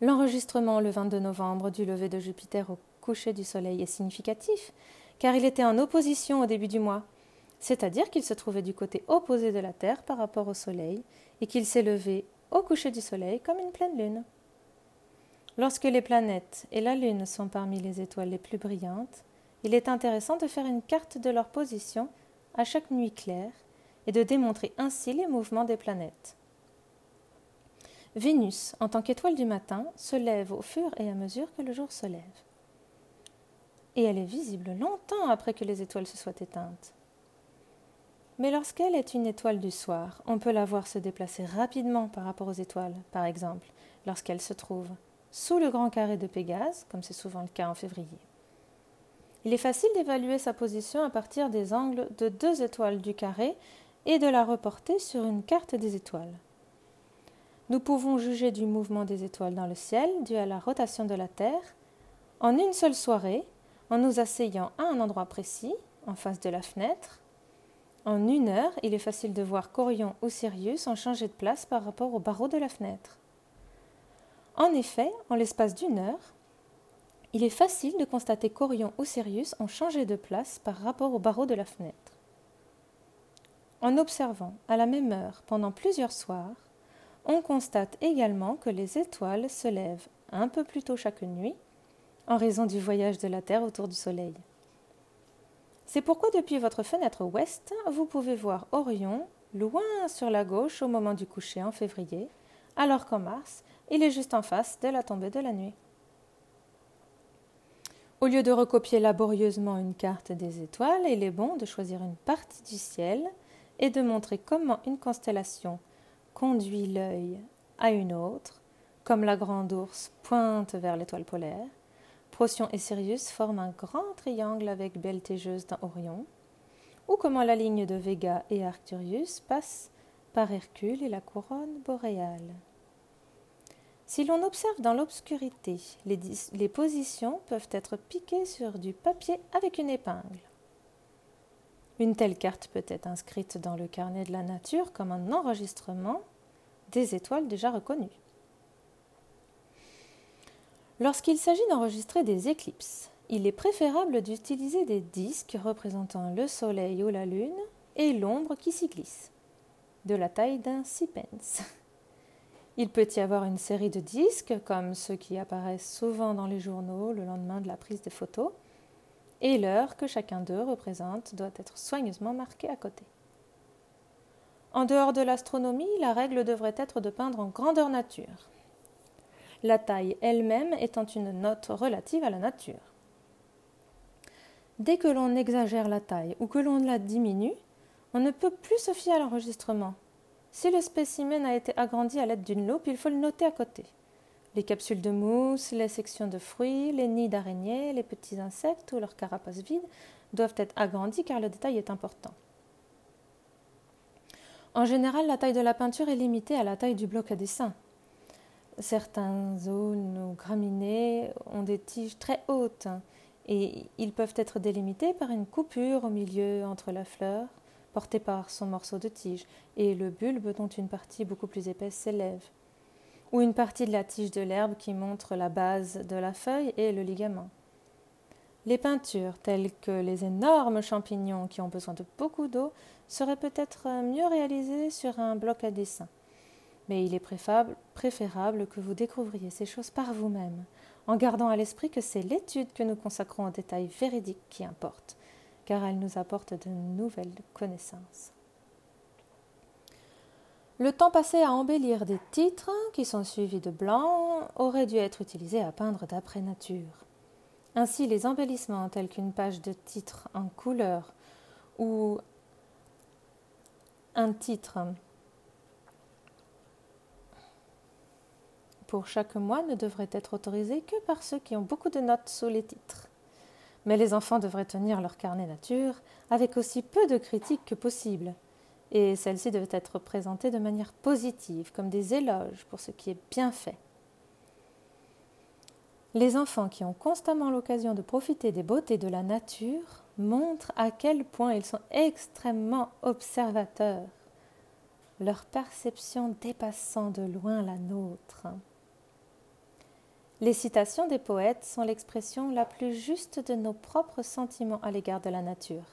L'enregistrement 0.00 0.80
le 0.80 0.88
22 0.88 1.18
novembre 1.18 1.68
du 1.68 1.84
lever 1.84 2.08
de 2.08 2.18
Jupiter 2.18 2.70
au 2.70 2.78
coucher 3.02 3.34
du 3.34 3.44
Soleil 3.44 3.82
est 3.82 3.86
significatif, 3.86 4.72
car 5.18 5.34
il 5.34 5.44
était 5.44 5.64
en 5.64 5.76
opposition 5.76 6.40
au 6.40 6.46
début 6.46 6.68
du 6.68 6.80
mois 6.80 7.02
c'est-à-dire 7.58 8.10
qu'il 8.10 8.22
se 8.22 8.34
trouvait 8.34 8.62
du 8.62 8.74
côté 8.74 9.04
opposé 9.08 9.52
de 9.52 9.58
la 9.58 9.72
Terre 9.72 10.02
par 10.02 10.18
rapport 10.18 10.48
au 10.48 10.54
Soleil, 10.54 11.02
et 11.40 11.46
qu'il 11.46 11.66
s'est 11.66 11.82
levé 11.82 12.24
au 12.50 12.62
coucher 12.62 12.90
du 12.90 13.00
Soleil 13.00 13.40
comme 13.40 13.58
une 13.58 13.72
pleine 13.72 13.96
lune. 13.96 14.24
Lorsque 15.58 15.84
les 15.84 16.02
planètes 16.02 16.66
et 16.70 16.82
la 16.82 16.94
Lune 16.94 17.24
sont 17.24 17.48
parmi 17.48 17.80
les 17.80 18.00
étoiles 18.00 18.28
les 18.28 18.38
plus 18.38 18.58
brillantes, 18.58 19.24
il 19.62 19.74
est 19.74 19.88
intéressant 19.88 20.36
de 20.36 20.46
faire 20.46 20.66
une 20.66 20.82
carte 20.82 21.16
de 21.18 21.30
leur 21.30 21.48
position 21.48 22.08
à 22.54 22.64
chaque 22.64 22.90
nuit 22.90 23.12
claire 23.12 23.52
et 24.06 24.12
de 24.12 24.22
démontrer 24.22 24.74
ainsi 24.76 25.14
les 25.14 25.26
mouvements 25.26 25.64
des 25.64 25.78
planètes. 25.78 26.36
Vénus, 28.16 28.76
en 28.80 28.88
tant 28.88 29.02
qu'étoile 29.02 29.34
du 29.34 29.44
matin, 29.44 29.86
se 29.96 30.16
lève 30.16 30.52
au 30.52 30.62
fur 30.62 30.90
et 30.98 31.08
à 31.08 31.14
mesure 31.14 31.48
que 31.56 31.62
le 31.62 31.72
jour 31.72 31.90
se 31.90 32.06
lève. 32.06 32.22
Et 33.94 34.04
elle 34.04 34.18
est 34.18 34.24
visible 34.24 34.72
longtemps 34.78 35.28
après 35.28 35.54
que 35.54 35.64
les 35.64 35.80
étoiles 35.80 36.06
se 36.06 36.16
soient 36.18 36.32
éteintes. 36.40 36.92
Mais 38.38 38.50
lorsqu'elle 38.50 38.94
est 38.94 39.14
une 39.14 39.26
étoile 39.26 39.60
du 39.60 39.70
soir, 39.70 40.22
on 40.26 40.38
peut 40.38 40.52
la 40.52 40.66
voir 40.66 40.86
se 40.86 40.98
déplacer 40.98 41.44
rapidement 41.44 42.08
par 42.08 42.24
rapport 42.24 42.48
aux 42.48 42.52
étoiles, 42.52 42.94
par 43.10 43.24
exemple, 43.24 43.66
lorsqu'elle 44.06 44.42
se 44.42 44.52
trouve 44.52 44.88
sous 45.30 45.58
le 45.58 45.70
grand 45.70 45.90
carré 45.90 46.16
de 46.16 46.26
Pégase, 46.26 46.86
comme 46.90 47.02
c'est 47.02 47.14
souvent 47.14 47.42
le 47.42 47.48
cas 47.48 47.68
en 47.68 47.74
février. 47.74 48.18
Il 49.44 49.54
est 49.54 49.58
facile 49.58 49.90
d'évaluer 49.94 50.38
sa 50.38 50.52
position 50.52 51.02
à 51.02 51.10
partir 51.10 51.50
des 51.50 51.72
angles 51.72 52.08
de 52.18 52.28
deux 52.28 52.62
étoiles 52.62 53.00
du 53.00 53.14
carré 53.14 53.56
et 54.04 54.18
de 54.18 54.26
la 54.26 54.44
reporter 54.44 54.98
sur 54.98 55.24
une 55.24 55.42
carte 55.42 55.74
des 55.74 55.94
étoiles. 55.96 56.32
Nous 57.68 57.80
pouvons 57.80 58.18
juger 58.18 58.52
du 58.52 58.66
mouvement 58.66 59.04
des 59.04 59.24
étoiles 59.24 59.54
dans 59.54 59.66
le 59.66 59.74
ciel 59.74 60.10
dû 60.24 60.36
à 60.36 60.46
la 60.46 60.58
rotation 60.58 61.04
de 61.04 61.14
la 61.14 61.28
Terre 61.28 61.74
en 62.40 62.56
une 62.58 62.72
seule 62.72 62.94
soirée 62.94 63.44
en 63.90 63.98
nous 63.98 64.20
asseyant 64.20 64.72
à 64.78 64.84
un 64.84 65.00
endroit 65.00 65.26
précis, 65.26 65.74
en 66.06 66.14
face 66.14 66.40
de 66.40 66.50
la 66.50 66.62
fenêtre, 66.62 67.20
en 68.06 68.28
une 68.28 68.48
heure, 68.48 68.72
il 68.84 68.94
est 68.94 68.98
facile 68.98 69.34
de 69.34 69.42
voir 69.42 69.72
qu'Orion 69.72 70.14
ou 70.22 70.28
Sirius 70.28 70.86
ont 70.86 70.94
changé 70.94 71.26
de 71.26 71.32
place 71.32 71.66
par 71.66 71.84
rapport 71.84 72.14
au 72.14 72.20
barreau 72.20 72.46
de 72.46 72.56
la 72.56 72.68
fenêtre. 72.68 73.18
En 74.54 74.72
effet, 74.72 75.10
en 75.28 75.34
l'espace 75.34 75.74
d'une 75.74 75.98
heure, 75.98 76.34
il 77.32 77.42
est 77.42 77.50
facile 77.50 77.94
de 77.98 78.04
constater 78.04 78.48
qu'Orion 78.48 78.92
ou 78.96 79.04
Sirius 79.04 79.56
ont 79.58 79.66
changé 79.66 80.06
de 80.06 80.14
place 80.14 80.60
par 80.60 80.76
rapport 80.76 81.12
au 81.12 81.18
barreau 81.18 81.46
de 81.46 81.54
la 81.54 81.64
fenêtre. 81.64 82.12
En 83.80 83.98
observant 83.98 84.54
à 84.68 84.76
la 84.76 84.86
même 84.86 85.10
heure 85.10 85.42
pendant 85.48 85.72
plusieurs 85.72 86.12
soirs, 86.12 86.54
on 87.24 87.42
constate 87.42 87.98
également 88.00 88.54
que 88.54 88.70
les 88.70 88.98
étoiles 88.98 89.50
se 89.50 89.66
lèvent 89.66 90.08
un 90.30 90.46
peu 90.46 90.62
plus 90.62 90.84
tôt 90.84 90.96
chaque 90.96 91.22
nuit 91.22 91.56
en 92.28 92.36
raison 92.36 92.66
du 92.66 92.78
voyage 92.78 93.18
de 93.18 93.26
la 93.26 93.42
Terre 93.42 93.64
autour 93.64 93.88
du 93.88 93.96
Soleil. 93.96 94.34
C'est 95.86 96.02
pourquoi 96.02 96.30
depuis 96.30 96.58
votre 96.58 96.82
fenêtre 96.82 97.24
ouest, 97.24 97.72
vous 97.90 98.06
pouvez 98.06 98.34
voir 98.34 98.66
Orion 98.72 99.28
loin 99.54 99.82
sur 100.08 100.30
la 100.30 100.44
gauche 100.44 100.82
au 100.82 100.88
moment 100.88 101.14
du 101.14 101.26
coucher 101.26 101.62
en 101.62 101.70
février, 101.70 102.28
alors 102.76 103.06
qu'en 103.06 103.20
mars, 103.20 103.62
il 103.90 104.02
est 104.02 104.10
juste 104.10 104.34
en 104.34 104.42
face 104.42 104.78
de 104.80 104.88
la 104.88 105.04
tombée 105.04 105.30
de 105.30 105.40
la 105.40 105.52
nuit. 105.52 105.74
Au 108.20 108.26
lieu 108.26 108.42
de 108.42 108.50
recopier 108.50 108.98
laborieusement 108.98 109.78
une 109.78 109.94
carte 109.94 110.32
des 110.32 110.60
étoiles, 110.60 111.06
il 111.08 111.22
est 111.22 111.30
bon 111.30 111.56
de 111.56 111.66
choisir 111.66 112.02
une 112.02 112.16
partie 112.16 112.62
du 112.62 112.78
ciel 112.78 113.22
et 113.78 113.90
de 113.90 114.02
montrer 114.02 114.38
comment 114.38 114.80
une 114.86 114.98
constellation 114.98 115.78
conduit 116.34 116.86
l'œil 116.86 117.38
à 117.78 117.90
une 117.90 118.12
autre, 118.12 118.60
comme 119.04 119.22
la 119.22 119.36
grande 119.36 119.72
ours 119.72 120.10
pointe 120.22 120.74
vers 120.74 120.96
l'étoile 120.96 121.24
polaire, 121.24 121.68
Procyon 122.36 122.68
et 122.70 122.76
Sirius 122.76 123.30
forment 123.30 123.60
un 123.60 123.70
grand 123.70 124.12
triangle 124.14 124.68
avec 124.68 125.00
Beltégeuse 125.00 125.66
dans 125.66 125.78
Orion, 125.80 126.26
ou 127.08 127.16
comment 127.16 127.42
la 127.42 127.56
ligne 127.56 127.86
de 127.86 127.94
Vega 127.94 128.44
et 128.50 128.62
Arcturius 128.62 129.40
passe 129.40 129.90
par 130.34 130.52
Hercule 130.52 131.02
et 131.02 131.08
la 131.08 131.22
couronne 131.22 131.80
boréale. 131.86 132.54
Si 134.04 134.26
l'on 134.26 134.42
observe 134.42 134.78
dans 134.82 134.92
l'obscurité, 134.92 135.78
les, 136.04 136.68
positions 136.68 137.40
peuvent 137.46 137.70
être 137.70 137.96
piquées 137.96 138.44
sur 138.44 138.78
du 138.78 138.92
papier 138.92 139.40
avec 139.54 139.78
une 139.78 139.88
épingle. 139.88 140.40
Une 141.98 142.16
telle 142.16 142.36
carte 142.36 142.68
peut 142.68 142.84
être 142.86 143.06
inscrite 143.06 143.56
dans 143.56 143.76
le 143.76 143.88
carnet 143.88 144.24
de 144.24 144.32
la 144.32 144.42
nature 144.42 144.92
comme 144.92 145.10
un 145.10 145.32
enregistrement 145.32 146.20
des 146.92 147.14
étoiles 147.14 147.48
déjà 147.48 147.70
reconnues. 147.70 148.25
Lorsqu'il 150.98 151.36
s'agit 151.36 151.60
d'enregistrer 151.68 152.24
des 152.24 152.48
éclipses, 152.48 153.10
il 153.28 153.46
est 153.46 153.52
préférable 153.52 154.22
d'utiliser 154.22 154.86
des 154.86 155.00
disques 155.00 155.58
représentant 155.62 156.32
le 156.34 156.46
Soleil 156.46 157.04
ou 157.04 157.10
la 157.10 157.26
Lune 157.26 157.52
et 157.96 158.14
l'ombre 158.14 158.54
qui 158.54 158.72
s'y 158.72 158.88
glisse, 158.88 159.30
de 160.06 160.14
la 160.14 160.30
taille 160.30 160.58
d'un 160.58 160.84
six 160.84 161.10
Il 162.78 162.88
peut 162.88 163.06
y 163.14 163.20
avoir 163.20 163.44
une 163.44 163.58
série 163.58 163.90
de 163.90 164.00
disques, 164.00 164.54
comme 164.64 164.94
ceux 164.94 165.16
qui 165.16 165.36
apparaissent 165.36 165.98
souvent 165.98 166.32
dans 166.32 166.46
les 166.46 166.60
journaux 166.60 167.12
le 167.12 167.26
lendemain 167.26 167.60
de 167.60 167.68
la 167.68 167.76
prise 167.76 168.00
des 168.00 168.10
photos, 168.10 168.52
et 169.42 169.58
l'heure 169.58 169.96
que 169.96 170.06
chacun 170.06 170.40
d'eux 170.40 170.62
représente 170.62 171.34
doit 171.34 171.52
être 171.56 171.76
soigneusement 171.76 172.32
marquée 172.32 172.70
à 172.70 172.76
côté. 172.76 173.04
En 174.72 174.86
dehors 174.86 175.12
de 175.12 175.20
l'astronomie, 175.20 175.84
la 176.00 176.14
règle 176.14 176.44
devrait 176.44 176.74
être 176.78 177.02
de 177.02 177.10
peindre 177.10 177.40
en 177.40 177.48
grandeur 177.48 177.90
nature, 177.90 178.48
la 179.62 179.78
taille 179.78 180.16
elle-même 180.20 180.74
étant 180.74 181.06
une 181.06 181.32
note 181.40 181.66
relative 181.68 182.24
à 182.24 182.30
la 182.30 182.38
nature. 182.38 182.80
Dès 184.78 184.98
que 184.98 185.08
l'on 185.08 185.36
exagère 185.36 185.88
la 185.88 186.00
taille 186.00 186.36
ou 186.38 186.46
que 186.46 186.58
l'on 186.58 186.78
la 186.78 186.98
diminue, 186.98 187.54
on 188.12 188.20
ne 188.20 188.30
peut 188.30 188.50
plus 188.50 188.78
se 188.78 188.92
fier 188.92 189.14
à 189.14 189.18
l'enregistrement. 189.18 189.94
Si 190.52 190.70
le 190.70 190.80
spécimen 190.80 191.44
a 191.44 191.54
été 191.54 191.72
agrandi 191.76 192.18
à 192.18 192.26
l'aide 192.26 192.42
d'une 192.42 192.66
loupe, 192.66 192.86
il 192.86 192.96
faut 192.96 193.08
le 193.08 193.16
noter 193.16 193.44
à 193.44 193.50
côté. 193.50 193.84
Les 194.54 194.62
capsules 194.62 195.02
de 195.02 195.10
mousse, 195.10 195.72
les 195.72 195.88
sections 195.88 196.26
de 196.26 196.38
fruits, 196.38 196.92
les 196.92 197.08
nids 197.08 197.28
d'araignées, 197.28 197.92
les 197.92 198.02
petits 198.02 198.40
insectes 198.40 198.92
ou 198.92 198.98
leurs 198.98 199.16
carapaces 199.16 199.60
vides 199.60 199.82
doivent 200.32 200.54
être 200.56 200.72
agrandis 200.76 201.24
car 201.24 201.40
le 201.40 201.50
détail 201.50 201.76
est 201.76 201.90
important. 201.90 202.32
En 204.74 204.84
général, 204.84 205.26
la 205.26 205.38
taille 205.38 205.52
de 205.52 205.60
la 205.60 205.74
peinture 205.74 206.08
est 206.08 206.16
limitée 206.16 206.56
à 206.56 206.64
la 206.64 206.76
taille 206.76 206.94
du 206.94 207.06
bloc 207.06 207.30
à 207.32 207.36
dessin. 207.36 207.74
Certains 208.78 209.56
zones 209.56 210.18
ou 210.18 210.34
graminées 210.34 211.30
ont 211.46 211.62
des 211.62 211.78
tiges 211.78 212.18
très 212.18 212.42
hautes 212.48 212.88
et 213.48 213.86
ils 213.96 214.12
peuvent 214.12 214.34
être 214.36 214.58
délimités 214.58 215.14
par 215.14 215.30
une 215.30 215.46
coupure 215.46 216.04
au 216.04 216.10
milieu 216.10 216.64
entre 216.66 216.92
la 216.92 217.04
fleur, 217.04 217.46
porté 217.94 218.18
par 218.18 218.50
son 218.50 218.66
morceau 218.66 218.98
de 218.98 219.08
tige, 219.08 219.46
et 219.76 219.94
le 219.94 220.10
bulbe 220.10 220.52
dont 220.54 220.66
une 220.66 220.88
partie 220.88 221.24
beaucoup 221.24 221.46
plus 221.46 221.68
épaisse 221.68 221.94
s'élève, 221.94 222.44
ou 223.32 223.40
une 223.40 223.54
partie 223.54 223.86
de 223.86 223.92
la 223.92 224.04
tige 224.04 224.32
de 224.32 224.42
l'herbe 224.42 224.74
qui 224.76 224.92
montre 224.92 225.36
la 225.36 225.48
base 225.48 226.04
de 226.06 226.16
la 226.16 226.32
feuille 226.32 226.74
et 226.76 226.92
le 226.92 227.02
ligament. 227.02 227.48
Les 228.66 228.78
peintures, 228.78 229.38
telles 229.38 229.72
que 229.80 230.02
les 230.02 230.24
énormes 230.24 230.82
champignons 230.82 231.46
qui 231.46 231.60
ont 231.60 231.68
besoin 231.68 231.94
de 231.94 232.04
beaucoup 232.18 232.48
d'eau, 232.48 232.72
seraient 233.06 233.36
peut-être 233.36 233.86
mieux 234.02 234.26
réalisées 234.26 234.90
sur 234.90 235.20
un 235.20 235.36
bloc 235.36 235.62
à 235.62 235.70
dessin. 235.70 236.08
Mais 236.88 237.04
il 237.04 237.14
est 237.14 237.74
préférable 237.94 238.66
que 238.66 238.80
vous 238.80 238.94
découvriez 238.94 239.50
ces 239.50 239.66
choses 239.66 239.90
par 239.90 240.12
vous-même, 240.12 240.64
en 241.06 241.16
gardant 241.16 241.48
à 241.48 241.56
l'esprit 241.56 241.90
que 241.90 242.00
c'est 242.00 242.22
l'étude 242.22 242.72
que 242.72 242.82
nous 242.82 242.96
consacrons 242.96 243.46
aux 243.46 243.50
détails 243.50 243.88
véridiques 243.88 244.48
qui 244.50 244.64
importe, 244.64 245.16
car 245.64 245.84
elle 245.84 245.98
nous 245.98 246.18
apporte 246.18 246.54
de 246.54 246.70
nouvelles 246.70 247.34
connaissances. 247.54 248.32
Le 250.78 250.92
temps 250.92 251.10
passé 251.10 251.42
à 251.42 251.52
embellir 251.52 252.04
des 252.04 252.20
titres, 252.30 252.70
qui 252.92 253.06
sont 253.06 253.24
suivis 253.24 253.60
de 253.60 253.70
blanc, 253.70 254.46
aurait 254.56 254.86
dû 254.86 254.96
être 254.96 255.22
utilisé 255.22 255.62
à 255.62 255.72
peindre 255.72 256.06
d'après 256.06 256.42
nature. 256.42 257.06
Ainsi, 257.74 258.06
les 258.06 258.26
embellissements 258.26 258.88
tels 258.90 259.08
qu'une 259.08 259.32
page 259.32 259.62
de 259.62 259.72
titre 259.72 260.28
en 260.34 260.48
couleur 260.48 261.14
ou 261.78 262.18
un 264.14 264.32
titre 264.32 264.78
pour 268.86 269.06
chaque 269.06 269.34
mois 269.34 269.62
ne 269.62 269.74
devraient 269.74 270.08
être 270.12 270.34
autorisés 270.34 270.82
que 270.82 271.00
par 271.06 271.22
ceux 271.22 271.38
qui 271.38 271.56
ont 271.56 271.62
beaucoup 271.62 271.90
de 271.90 272.00
notes 272.00 272.28
sous 272.28 272.48
les 272.48 272.62
titres. 272.62 273.08
Mais 273.84 273.96
les 273.96 274.14
enfants 274.14 274.38
devraient 274.38 274.64
tenir 274.64 275.00
leur 275.00 275.16
carnet 275.16 275.46
nature 275.46 275.94
avec 276.30 276.56
aussi 276.56 276.82
peu 276.82 277.06
de 277.06 277.18
critiques 277.18 277.64
que 277.64 277.74
possible, 277.74 278.34
et 278.92 279.16
celles-ci 279.16 279.50
devaient 279.50 279.68
être 279.70 279.98
présentées 279.98 280.50
de 280.50 280.58
manière 280.58 280.92
positive, 280.92 281.72
comme 281.72 281.88
des 281.88 282.14
éloges 282.14 282.64
pour 282.68 282.80
ce 282.80 282.90
qui 282.90 283.10
est 283.10 283.18
bien 283.30 283.52
fait. 283.52 283.78
Les 286.14 286.36
enfants 286.36 286.68
qui 286.68 286.82
ont 286.82 286.94
constamment 286.94 287.50
l'occasion 287.50 287.92
de 287.92 288.00
profiter 288.00 288.50
des 288.50 288.62
beautés 288.62 288.96
de 288.96 289.08
la 289.08 289.22
nature 289.22 290.04
montrent 290.16 290.72
à 290.76 290.90
quel 290.90 291.24
point 291.24 291.52
ils 291.52 291.64
sont 291.64 291.80
extrêmement 291.90 292.90
observateurs, 293.02 294.08
leur 295.20 295.44
perception 295.44 296.34
dépassant 296.40 297.10
de 297.10 297.22
loin 297.22 297.62
la 297.62 297.76
nôtre. 297.76 298.46
Les 300.42 300.52
citations 300.52 301.08
des 301.08 301.18
poètes 301.18 301.64
sont 301.64 301.82
l'expression 301.82 302.50
la 302.50 302.66
plus 302.66 302.94
juste 302.94 303.40
de 303.48 303.54
nos 303.54 303.72
propres 303.72 304.20
sentiments 304.20 304.80
à 304.82 304.90
l'égard 304.90 305.22
de 305.22 305.30
la 305.30 305.40
nature. 305.40 305.86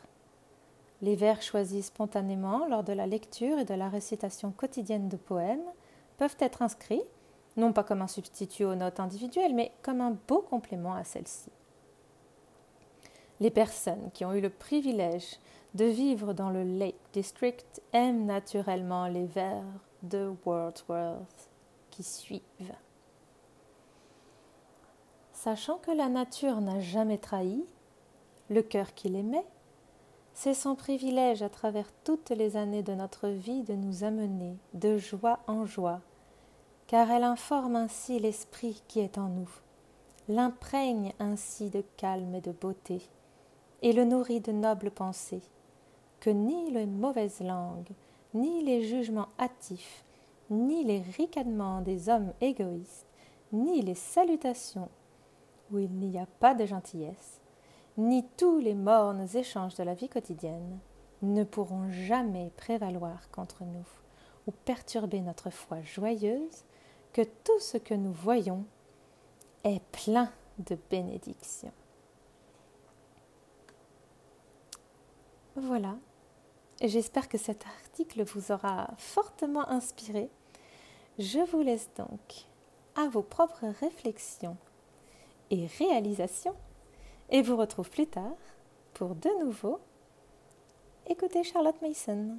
Les 1.01 1.15
vers 1.15 1.41
choisis 1.41 1.85
spontanément 1.85 2.67
lors 2.67 2.83
de 2.83 2.91
la 2.91 3.07
lecture 3.07 3.57
et 3.57 3.63
de 3.63 3.73
la 3.73 3.87
récitation 3.87 4.51
quotidienne 4.51 5.07
de 5.07 5.15
poèmes 5.15 5.63
peuvent 6.17 6.35
être 6.39 6.61
inscrits, 6.61 7.03
non 7.55 7.71
pas 7.71 7.83
comme 7.83 8.01
un 8.01 8.07
substitut 8.07 8.65
aux 8.65 8.75
notes 8.75 8.99
individuelles, 8.99 9.55
mais 9.55 9.71
comme 9.81 10.01
un 10.01 10.17
beau 10.27 10.41
complément 10.41 10.93
à 10.93 11.05
celles-ci. 11.05 11.49
Les 13.39 13.51
personnes 13.51 14.09
qui 14.13 14.25
ont 14.25 14.33
eu 14.33 14.41
le 14.41 14.49
privilège 14.49 15.39
de 15.73 15.85
vivre 15.85 16.33
dans 16.33 16.49
le 16.49 16.63
Lake 16.63 16.99
District 17.13 17.81
aiment 17.93 18.25
naturellement 18.25 19.07
les 19.07 19.25
vers 19.25 19.63
de 20.01 20.33
Wordsworth 20.45 21.49
qui 21.91 22.03
suivent. 22.03 22.75
Sachant 25.43 25.77
que 25.77 25.91
la 25.91 26.07
nature 26.07 26.61
n'a 26.61 26.79
jamais 26.79 27.17
trahi, 27.17 27.65
le 28.49 28.61
cœur 28.61 28.93
qui 28.93 29.09
l'aimait, 29.09 29.45
c'est 30.33 30.53
son 30.53 30.73
privilège 30.73 31.41
à 31.41 31.49
travers 31.49 31.91
toutes 32.05 32.29
les 32.29 32.55
années 32.55 32.81
de 32.81 32.93
notre 32.93 33.27
vie 33.27 33.63
de 33.63 33.73
nous 33.73 34.05
amener 34.05 34.55
de 34.73 34.97
joie 34.97 35.39
en 35.47 35.65
joie, 35.65 35.99
car 36.87 37.11
elle 37.11 37.25
informe 37.25 37.75
ainsi 37.75 38.21
l'esprit 38.21 38.81
qui 38.87 39.01
est 39.01 39.17
en 39.17 39.27
nous, 39.27 39.49
l'imprègne 40.29 41.11
ainsi 41.19 41.69
de 41.69 41.83
calme 41.97 42.35
et 42.35 42.41
de 42.41 42.53
beauté, 42.53 43.01
et 43.81 43.91
le 43.91 44.05
nourrit 44.05 44.39
de 44.39 44.53
nobles 44.53 44.91
pensées, 44.91 45.43
que 46.21 46.29
ni 46.29 46.71
les 46.71 46.85
mauvaises 46.85 47.41
langues, 47.41 47.91
ni 48.33 48.63
les 48.63 48.83
jugements 48.83 49.27
hâtifs, 49.37 50.05
ni 50.49 50.85
les 50.85 51.01
ricanements 51.17 51.81
des 51.81 52.07
hommes 52.07 52.31
égoïstes, 52.39 53.07
ni 53.51 53.81
les 53.81 53.95
salutations 53.95 54.87
où 55.74 55.80
il 55.80 55.91
n'y 55.91 56.19
a 56.19 56.28
pas 56.39 56.53
de 56.53 56.65
gentillesse, 56.65 57.41
ni 57.97 58.26
tous 58.38 58.59
les 58.59 58.76
mornes 58.76 59.28
échanges 59.34 59.76
de 59.76 59.84
la 59.84 59.93
vie 59.93 60.09
quotidienne 60.09 60.80
ne 61.21 61.43
pourront 61.43 61.89
jamais 61.91 62.51
prévaloir 62.57 63.30
contre 63.32 63.63
nous 63.63 63.88
ou 64.47 64.51
perturber 64.51 65.21
notre 65.21 65.49
foi 65.49 65.82
joyeuse 65.82 66.63
que 67.13 67.21
tout 67.21 67.59
ce 67.59 67.78
que 67.78 67.93
nous 67.93 68.11
voyons 68.11 68.65
est 69.63 69.82
plein 69.91 70.30
de 70.59 70.78
bénédictions. 70.89 71.71
Voilà, 75.55 75.95
j'espère 76.82 77.30
que 77.30 77.38
cet 77.38 77.65
article 77.65 78.24
vous 78.24 78.51
aura 78.51 78.89
fortement 78.97 79.69
inspiré. 79.69 80.30
Je 81.19 81.39
vous 81.51 81.61
laisse 81.61 81.89
donc 81.95 82.47
à 82.95 83.07
vos 83.07 83.21
propres 83.21 83.67
réflexions 83.80 84.57
et 85.54 85.68
réalisation. 85.78 86.56
Et 87.30 87.41
vous 87.41 87.56
retrouve 87.56 87.89
plus 87.89 88.08
tard 88.08 88.36
pour 88.93 89.16
de 89.16 89.30
nouveau 89.45 89.80
écouter 91.08 91.43
Charlotte 91.43 91.80
Mason. 91.82 92.38